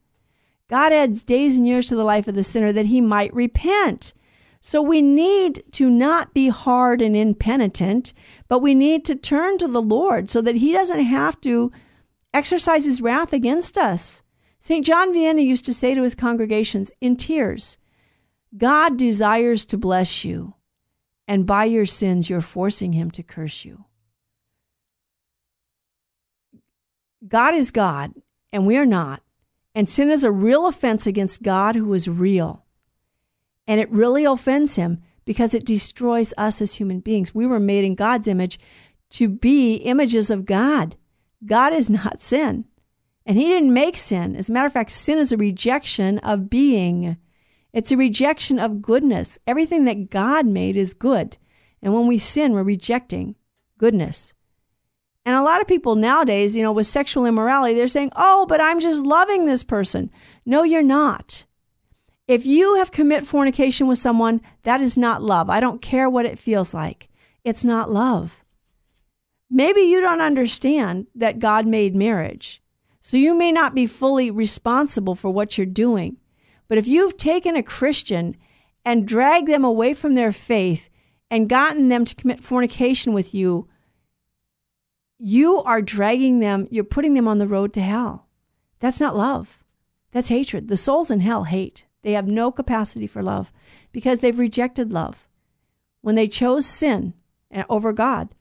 [0.68, 4.14] God adds days and years to the life of the sinner that he might repent.
[4.60, 8.14] So we need to not be hard and impenitent,
[8.48, 11.72] but we need to turn to the Lord so that he doesn't have to
[12.32, 14.22] exercise his wrath against us.
[14.60, 14.86] St.
[14.86, 17.76] John Vianney used to say to his congregations in tears,
[18.56, 20.54] God desires to bless you,
[21.26, 23.86] and by your sins you're forcing him to curse you.
[27.26, 28.12] God is God,
[28.52, 29.22] and we are not.
[29.74, 32.64] And sin is a real offense against God who is real.
[33.66, 37.34] And it really offends him because it destroys us as human beings.
[37.34, 38.58] We were made in God's image
[39.10, 40.96] to be images of God.
[41.44, 42.64] God is not sin.
[43.24, 44.34] And he didn't make sin.
[44.34, 47.16] As a matter of fact, sin is a rejection of being.
[47.72, 49.38] It's a rejection of goodness.
[49.46, 51.38] Everything that God made is good.
[51.80, 53.36] And when we sin, we're rejecting
[53.78, 54.34] goodness.
[55.24, 58.60] And a lot of people nowadays, you know, with sexual immorality, they're saying, oh, but
[58.60, 60.10] I'm just loving this person.
[60.44, 61.46] No, you're not.
[62.26, 65.48] If you have commit fornication with someone, that is not love.
[65.50, 67.08] I don't care what it feels like.
[67.44, 68.44] It's not love.
[69.50, 72.62] Maybe you don't understand that God made marriage.
[73.00, 76.16] So you may not be fully responsible for what you're doing.
[76.68, 78.36] But if you've taken a Christian
[78.84, 80.88] and dragged them away from their faith
[81.30, 83.68] and gotten them to commit fornication with you,
[85.24, 88.26] you are dragging them, you're putting them on the road to hell.
[88.80, 89.62] That's not love.
[90.10, 90.66] That's hatred.
[90.66, 91.84] The souls in hell hate.
[92.02, 93.52] They have no capacity for love
[93.92, 95.28] because they've rejected love
[96.00, 97.14] when they chose sin
[97.52, 98.34] eh, over God.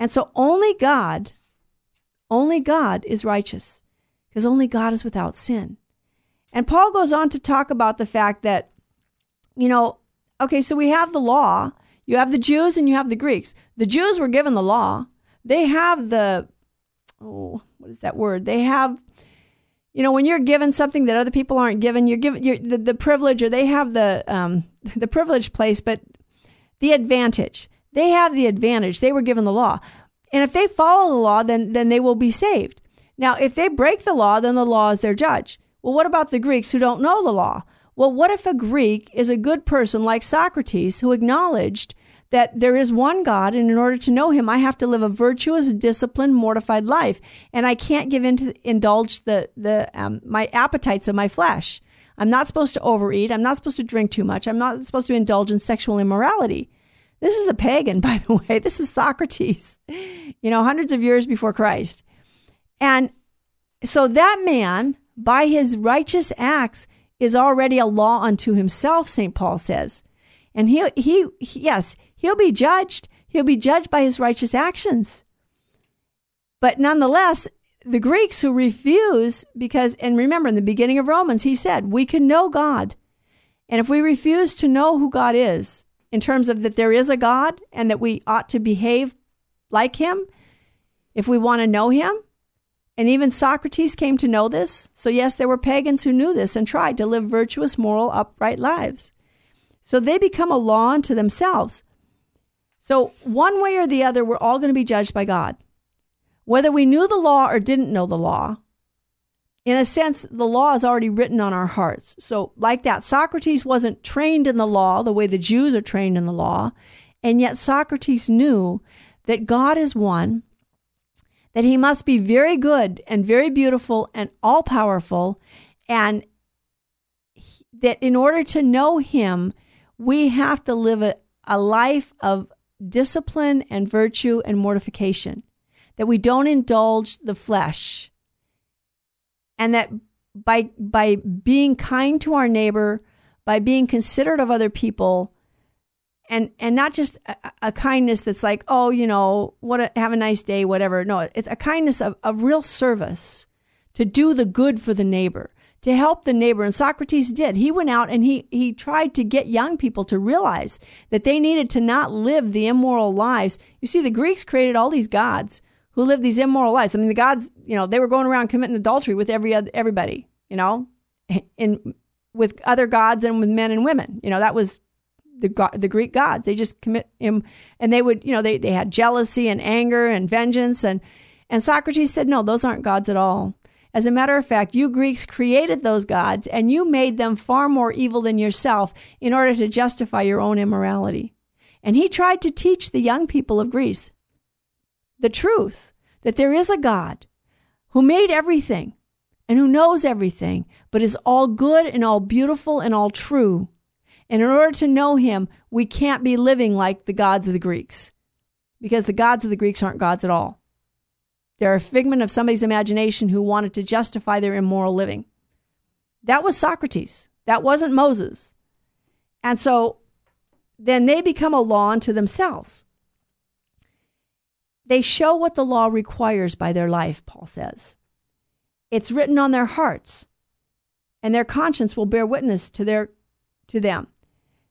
[0.00, 1.30] And so only God,
[2.28, 3.84] only God is righteous
[4.28, 5.76] because only God is without sin.
[6.52, 8.72] And Paul goes on to talk about the fact that,
[9.54, 10.00] you know,
[10.40, 11.70] okay, so we have the law,
[12.04, 13.54] you have the Jews and you have the Greeks.
[13.76, 15.06] The Jews were given the law,
[15.46, 16.48] they have the,
[17.20, 18.44] oh, what is that word?
[18.44, 19.00] They have,
[19.92, 22.78] you know, when you're given something that other people aren't given, you're given you're, the,
[22.78, 24.64] the privilege, or they have the um,
[24.96, 26.00] the privileged place, but
[26.80, 27.70] the advantage.
[27.92, 29.00] They have the advantage.
[29.00, 29.80] They were given the law.
[30.32, 32.82] And if they follow the law, then, then they will be saved.
[33.16, 35.58] Now, if they break the law, then the law is their judge.
[35.80, 37.62] Well, what about the Greeks who don't know the law?
[37.94, 41.94] Well, what if a Greek is a good person like Socrates who acknowledged
[42.30, 45.02] that there is one God, and in order to know him, I have to live
[45.02, 47.20] a virtuous, disciplined, mortified life,
[47.52, 51.80] and I can't give in to indulge the the um, my appetites of my flesh.
[52.18, 53.30] I'm not supposed to overeat.
[53.30, 54.48] I'm not supposed to drink too much.
[54.48, 56.70] I'm not supposed to indulge in sexual immorality.
[57.20, 58.58] This is a pagan, by the way.
[58.58, 62.02] This is Socrates, you know, hundreds of years before Christ.
[62.80, 63.10] And
[63.84, 66.86] so that man, by his righteous acts,
[67.18, 69.34] is already a law unto himself, St.
[69.34, 70.02] Paul says.
[70.56, 73.08] And he, he, yes, he'll be judged.
[73.28, 75.22] He'll be judged by his righteous actions.
[76.60, 77.46] But nonetheless,
[77.84, 82.06] the Greeks who refuse, because, and remember in the beginning of Romans, he said, we
[82.06, 82.96] can know God.
[83.68, 87.10] And if we refuse to know who God is, in terms of that there is
[87.10, 89.14] a God and that we ought to behave
[89.70, 90.24] like him
[91.14, 92.12] if we want to know him.
[92.96, 94.88] And even Socrates came to know this.
[94.94, 98.58] So, yes, there were pagans who knew this and tried to live virtuous, moral, upright
[98.58, 99.12] lives.
[99.86, 101.84] So they become a law unto themselves.
[102.80, 105.54] So, one way or the other, we're all going to be judged by God.
[106.44, 108.56] Whether we knew the law or didn't know the law,
[109.64, 112.16] in a sense, the law is already written on our hearts.
[112.18, 116.18] So, like that, Socrates wasn't trained in the law the way the Jews are trained
[116.18, 116.72] in the law.
[117.22, 118.82] And yet, Socrates knew
[119.26, 120.42] that God is one,
[121.52, 125.38] that he must be very good and very beautiful and all powerful,
[125.88, 126.24] and
[127.72, 129.52] that in order to know him,
[129.98, 131.16] we have to live a,
[131.46, 132.46] a life of
[132.86, 135.42] discipline and virtue and mortification,
[135.96, 138.10] that we don't indulge the flesh.
[139.58, 139.90] And that
[140.34, 143.02] by by being kind to our neighbor,
[143.46, 145.32] by being considerate of other people,
[146.28, 150.12] and and not just a, a kindness that's like, oh, you know, what a, have
[150.12, 151.04] a nice day, whatever.
[151.04, 153.46] No, it's a kindness of, of real service
[153.94, 156.64] to do the good for the neighbor, to help the neighbor.
[156.64, 157.56] And Socrates did.
[157.56, 160.78] He went out and he he tried to get young people to realize
[161.10, 163.58] that they needed to not live the immoral lives.
[163.80, 165.62] You see, the Greeks created all these gods
[165.92, 166.94] who lived these immoral lives.
[166.94, 169.70] I mean, the gods, you know, they were going around committing adultery with every other,
[169.74, 170.86] everybody, you know,
[171.56, 171.94] in
[172.34, 174.20] with other gods and with men and women.
[174.22, 174.78] You know, that was
[175.38, 176.46] the the Greek gods.
[176.46, 177.42] They just commit him,
[177.80, 181.00] and they would, you know, they they had jealousy and anger and vengeance, and
[181.48, 183.54] and Socrates said, no, those aren't gods at all.
[183.96, 187.66] As a matter of fact, you Greeks created those gods, and you made them far
[187.66, 188.92] more evil than yourself
[189.22, 191.32] in order to justify your own immorality.
[191.82, 194.12] And he tried to teach the young people of Greece
[195.18, 195.94] the truth
[196.24, 197.26] that there is a God
[197.92, 198.92] who made everything
[199.48, 203.70] and who knows everything, but is all good and all beautiful and all true.
[204.28, 207.58] And in order to know him, we can't be living like the gods of the
[207.58, 208.12] Greeks
[208.78, 210.60] because the gods of the Greeks aren't gods at all.
[211.58, 215.24] They're a figment of somebody's imagination who wanted to justify their immoral living.
[216.22, 217.30] That was Socrates.
[217.46, 218.54] That wasn't Moses.
[219.42, 219.98] And so
[220.78, 222.84] then they become a law unto themselves.
[224.84, 227.96] They show what the law requires by their life, Paul says.
[228.90, 230.28] It's written on their hearts,
[231.22, 233.10] and their conscience will bear witness to their
[233.66, 234.06] to them.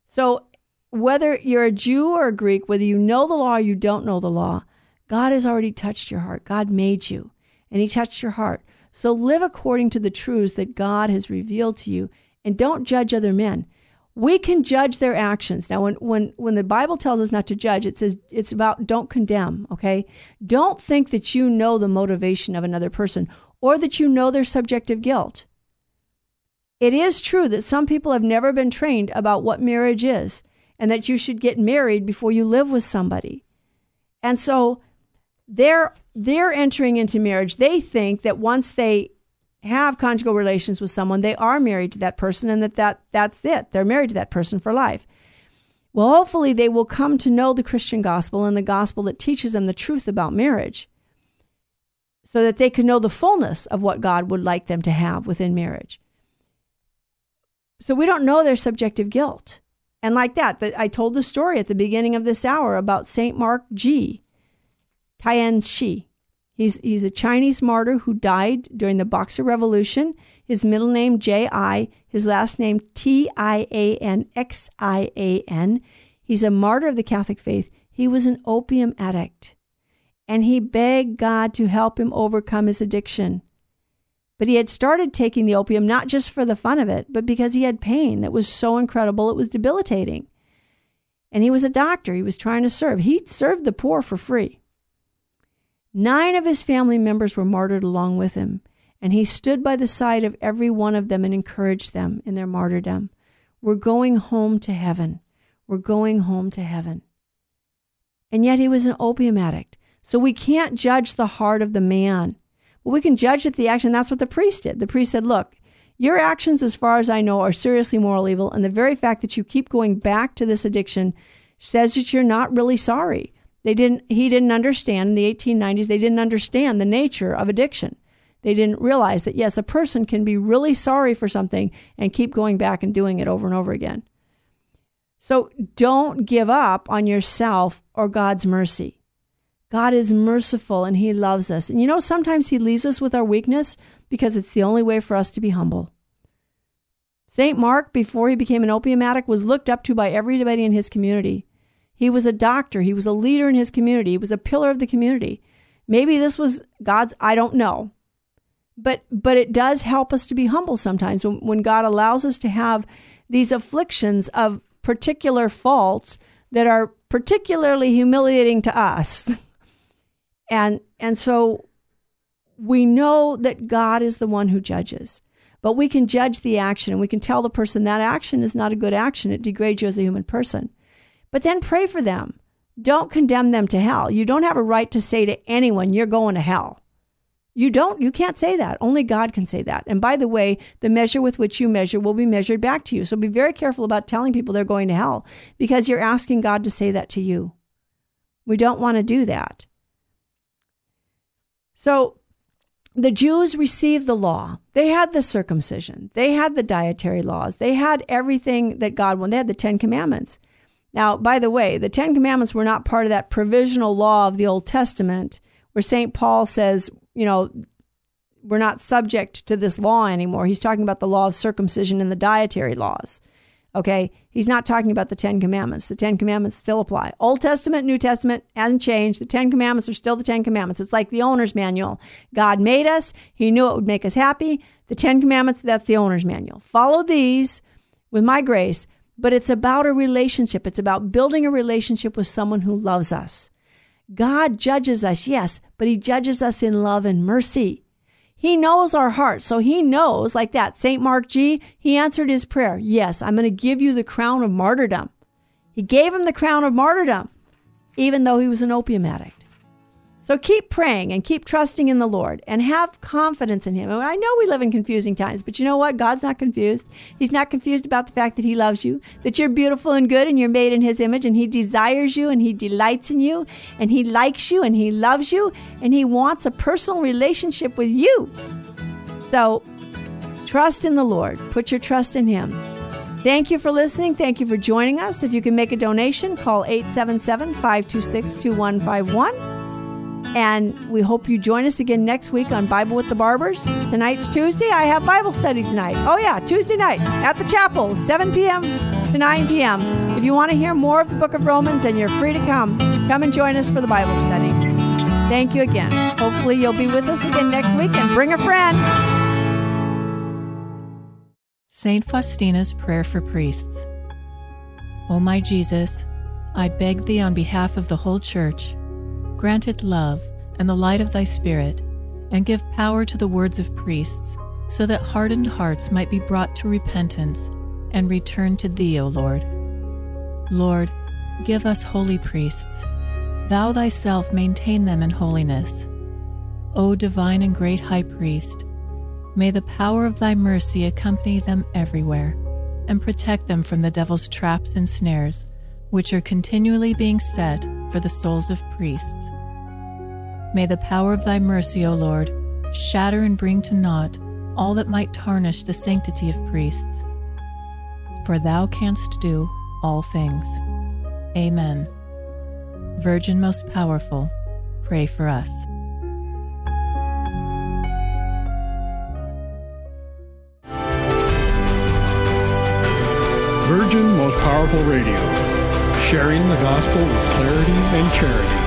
[0.05, 0.45] So
[0.89, 4.05] whether you're a Jew or a Greek, whether you know the law or you don't
[4.05, 4.63] know the law,
[5.07, 6.45] God has already touched your heart.
[6.45, 7.31] God made you,
[7.71, 8.61] and He touched your heart.
[8.91, 12.09] So live according to the truths that God has revealed to you,
[12.43, 13.65] and don't judge other men
[14.15, 15.69] we can judge their actions.
[15.69, 18.87] Now, when, when, when the Bible tells us not to judge, it says it's about
[18.87, 20.05] don't condemn, okay?
[20.45, 23.27] Don't think that you know the motivation of another person
[23.59, 25.45] or that you know their subjective guilt.
[26.79, 30.43] It is true that some people have never been trained about what marriage is
[30.79, 33.43] and that you should get married before you live with somebody.
[34.23, 34.81] And so
[35.47, 37.57] they're they're entering into marriage.
[37.57, 39.11] They think that once they
[39.63, 43.43] have conjugal relations with someone, they are married to that person and that, that that's
[43.45, 43.71] it.
[43.71, 45.05] They're married to that person for life.
[45.93, 49.53] Well, hopefully they will come to know the Christian gospel and the gospel that teaches
[49.53, 50.89] them the truth about marriage
[52.23, 55.25] so that they can know the fullness of what God would like them to have
[55.25, 56.01] within marriage.
[57.79, 59.61] So we don't know their subjective guilt.
[60.03, 63.37] And like that, I told the story at the beginning of this hour about St.
[63.37, 64.21] Mark Ji
[65.26, 66.07] Tian Shi.
[66.53, 70.13] He's, he's a Chinese martyr who died during the Boxer Revolution.
[70.45, 73.41] His middle name J.I., his last name T-I-A-N-X-I-A-N.
[76.21, 77.69] He's a martyr of the Catholic faith.
[77.91, 79.55] He was an opium addict,
[80.28, 83.41] and he begged God to help him overcome his addiction.
[84.38, 87.26] But he had started taking the opium not just for the fun of it, but
[87.26, 90.28] because he had pain that was so incredible it was debilitating.
[91.32, 92.99] And he was a doctor, he was trying to serve.
[92.99, 94.59] He served the poor for free.
[95.97, 98.59] Nine of his family members were martyred along with him,
[99.01, 102.35] and he stood by the side of every one of them and encouraged them in
[102.35, 103.11] their martyrdom.
[103.61, 105.21] We're going home to heaven.
[105.67, 107.03] We're going home to heaven.
[108.29, 109.77] And yet he was an opium addict.
[110.01, 112.35] So we can't judge the heart of the man.
[112.83, 113.93] But we can judge at the action.
[113.93, 114.79] That's what the priest did.
[114.81, 115.55] The priest said, Look,
[115.97, 118.51] your actions, as far as I know, are seriously moral evil.
[118.51, 121.13] And the very fact that you keep going back to this addiction
[121.57, 123.33] says that you're not really sorry.
[123.66, 127.95] They didn't, he didn't understand in the 1890s, they didn't understand the nature of addiction.
[128.43, 132.32] They didn't realize that, yes, a person can be really sorry for something and keep
[132.32, 134.03] going back and doing it over and over again.
[135.18, 138.99] So don't give up on yourself or God's mercy.
[139.72, 141.68] God is merciful and He loves us.
[141.68, 143.78] And you know, sometimes He leaves us with our weakness
[144.09, 145.91] because it's the only way for us to be humble.
[147.26, 147.57] St.
[147.57, 150.88] Mark, before he became an opium addict, was looked up to by everybody in his
[150.88, 151.47] community.
[151.95, 154.69] He was a doctor, he was a leader in his community, he was a pillar
[154.69, 155.41] of the community.
[155.87, 157.91] Maybe this was God's, I don't know.
[158.77, 162.37] But but it does help us to be humble sometimes when, when God allows us
[162.39, 162.85] to have
[163.29, 166.17] these afflictions of particular faults
[166.51, 169.31] that are particularly humiliating to us.
[170.47, 171.65] And and so
[172.57, 175.23] we know that God is the one who judges.
[175.61, 178.53] But we can judge the action and we can tell the person that action is
[178.53, 179.31] not a good action.
[179.31, 180.69] It degrades you as a human person.
[181.36, 182.39] But then pray for them.
[182.81, 184.09] Don't condemn them to hell.
[184.09, 186.79] You don't have a right to say to anyone, you're going to hell.
[187.53, 188.77] You don't, you can't say that.
[188.79, 189.83] Only God can say that.
[189.86, 192.95] And by the way, the measure with which you measure will be measured back to
[192.95, 193.03] you.
[193.03, 195.25] So be very careful about telling people they're going to hell
[195.57, 197.51] because you're asking God to say that to you.
[198.45, 199.65] We don't want to do that.
[201.73, 202.17] So
[202.93, 204.59] the Jews received the law.
[204.71, 206.11] They had the circumcision.
[206.13, 207.57] They had the dietary laws.
[207.57, 209.31] They had everything that God wanted.
[209.33, 210.39] They had the Ten Commandments.
[210.95, 214.37] Now, by the way, the Ten Commandments were not part of that provisional law of
[214.37, 215.39] the Old Testament
[215.73, 216.13] where St.
[216.13, 217.49] Paul says you know,
[218.43, 220.45] we're not subject to this law anymore.
[220.45, 223.21] He's talking about the law of circumcision and the dietary laws.
[223.73, 224.11] Okay.
[224.29, 225.87] He's not talking about the Ten Commandments.
[225.87, 227.13] The Ten Commandments still apply.
[227.19, 229.19] Old Testament, New Testament hasn't changed.
[229.19, 230.79] The Ten Commandments are still the Ten Commandments.
[230.79, 231.99] It's like the owner's manual.
[232.33, 233.11] God made us.
[233.33, 234.63] He knew it would make us happy.
[234.87, 236.59] The Ten Commandments, that's the owner's manual.
[236.59, 237.61] Follow these
[238.11, 238.87] with my grace,
[239.18, 240.68] but it's about a relationship.
[240.68, 243.49] It's about building a relationship with someone who loves us.
[244.13, 247.84] God judges us, yes, but He judges us in love and mercy.
[248.36, 249.45] He knows our hearts.
[249.45, 251.01] So He knows, like that, St.
[251.01, 252.78] Mark Ji, He answered his prayer.
[252.78, 255.09] Yes, I'm going to give you the crown of martyrdom.
[255.72, 257.30] He gave him the crown of martyrdom,
[257.97, 259.34] even though he was an opium addict.
[260.26, 263.91] So keep praying and keep trusting in the Lord and have confidence in Him.
[263.91, 265.97] And I know we live in confusing times, but you know what?
[265.97, 266.89] God's not confused.
[267.19, 270.28] He's not confused about the fact that He loves you, that you're beautiful and good
[270.28, 273.45] and you're made in His image and He desires you and He delights in you
[273.78, 277.91] and He likes you and He loves you and He wants a personal relationship with
[277.91, 278.32] you.
[279.21, 279.61] So
[280.47, 282.51] trust in the Lord, put your trust in Him.
[283.21, 284.15] Thank you for listening.
[284.15, 285.21] Thank you for joining us.
[285.21, 289.54] If you can make a donation, call 877 526 2151.
[290.36, 293.63] And we hope you join us again next week on Bible with the Barbers.
[293.63, 294.69] Tonight's Tuesday.
[294.69, 295.95] I have Bible study tonight.
[295.99, 298.61] Oh, yeah, Tuesday night at the chapel, 7 p.m.
[298.61, 299.81] to 9 p.m.
[300.17, 302.39] If you want to hear more of the book of Romans and you're free to
[302.39, 302.77] come,
[303.07, 304.49] come and join us for the Bible study.
[305.29, 305.91] Thank you again.
[306.19, 308.77] Hopefully, you'll be with us again next week and bring a friend.
[311.69, 312.05] St.
[312.05, 313.86] Faustina's Prayer for Priests.
[315.09, 316.03] O my Jesus,
[316.55, 318.75] I beg thee on behalf of the whole Church
[319.45, 320.23] Grant it love
[320.57, 321.79] and the light of thy Spirit,
[322.31, 324.35] and give power to the words of priests,
[324.69, 327.51] so that hardened hearts might be brought to repentance
[327.91, 329.45] and return to thee, O Lord.
[330.49, 330.89] Lord,
[331.43, 332.81] give us holy priests.
[333.47, 335.87] Thou thyself maintain them in holiness.
[336.73, 338.65] O divine and great high priest,
[339.35, 342.35] may the power of thy mercy accompany them everywhere
[342.87, 345.45] and protect them from the devil's traps and snares,
[345.91, 349.29] which are continually being set for the souls of priests.
[350.55, 352.31] May the power of thy mercy, O Lord,
[352.73, 354.17] shatter and bring to naught
[354.55, 357.03] all that might tarnish the sanctity of priests.
[358.25, 359.49] For thou canst do
[359.83, 360.47] all things.
[361.35, 361.89] Amen.
[362.99, 364.31] Virgin most powerful,
[364.85, 365.51] pray for us.
[373.67, 375.19] Virgin Most Powerful Radio,
[376.03, 378.64] sharing the gospel with clarity and charity.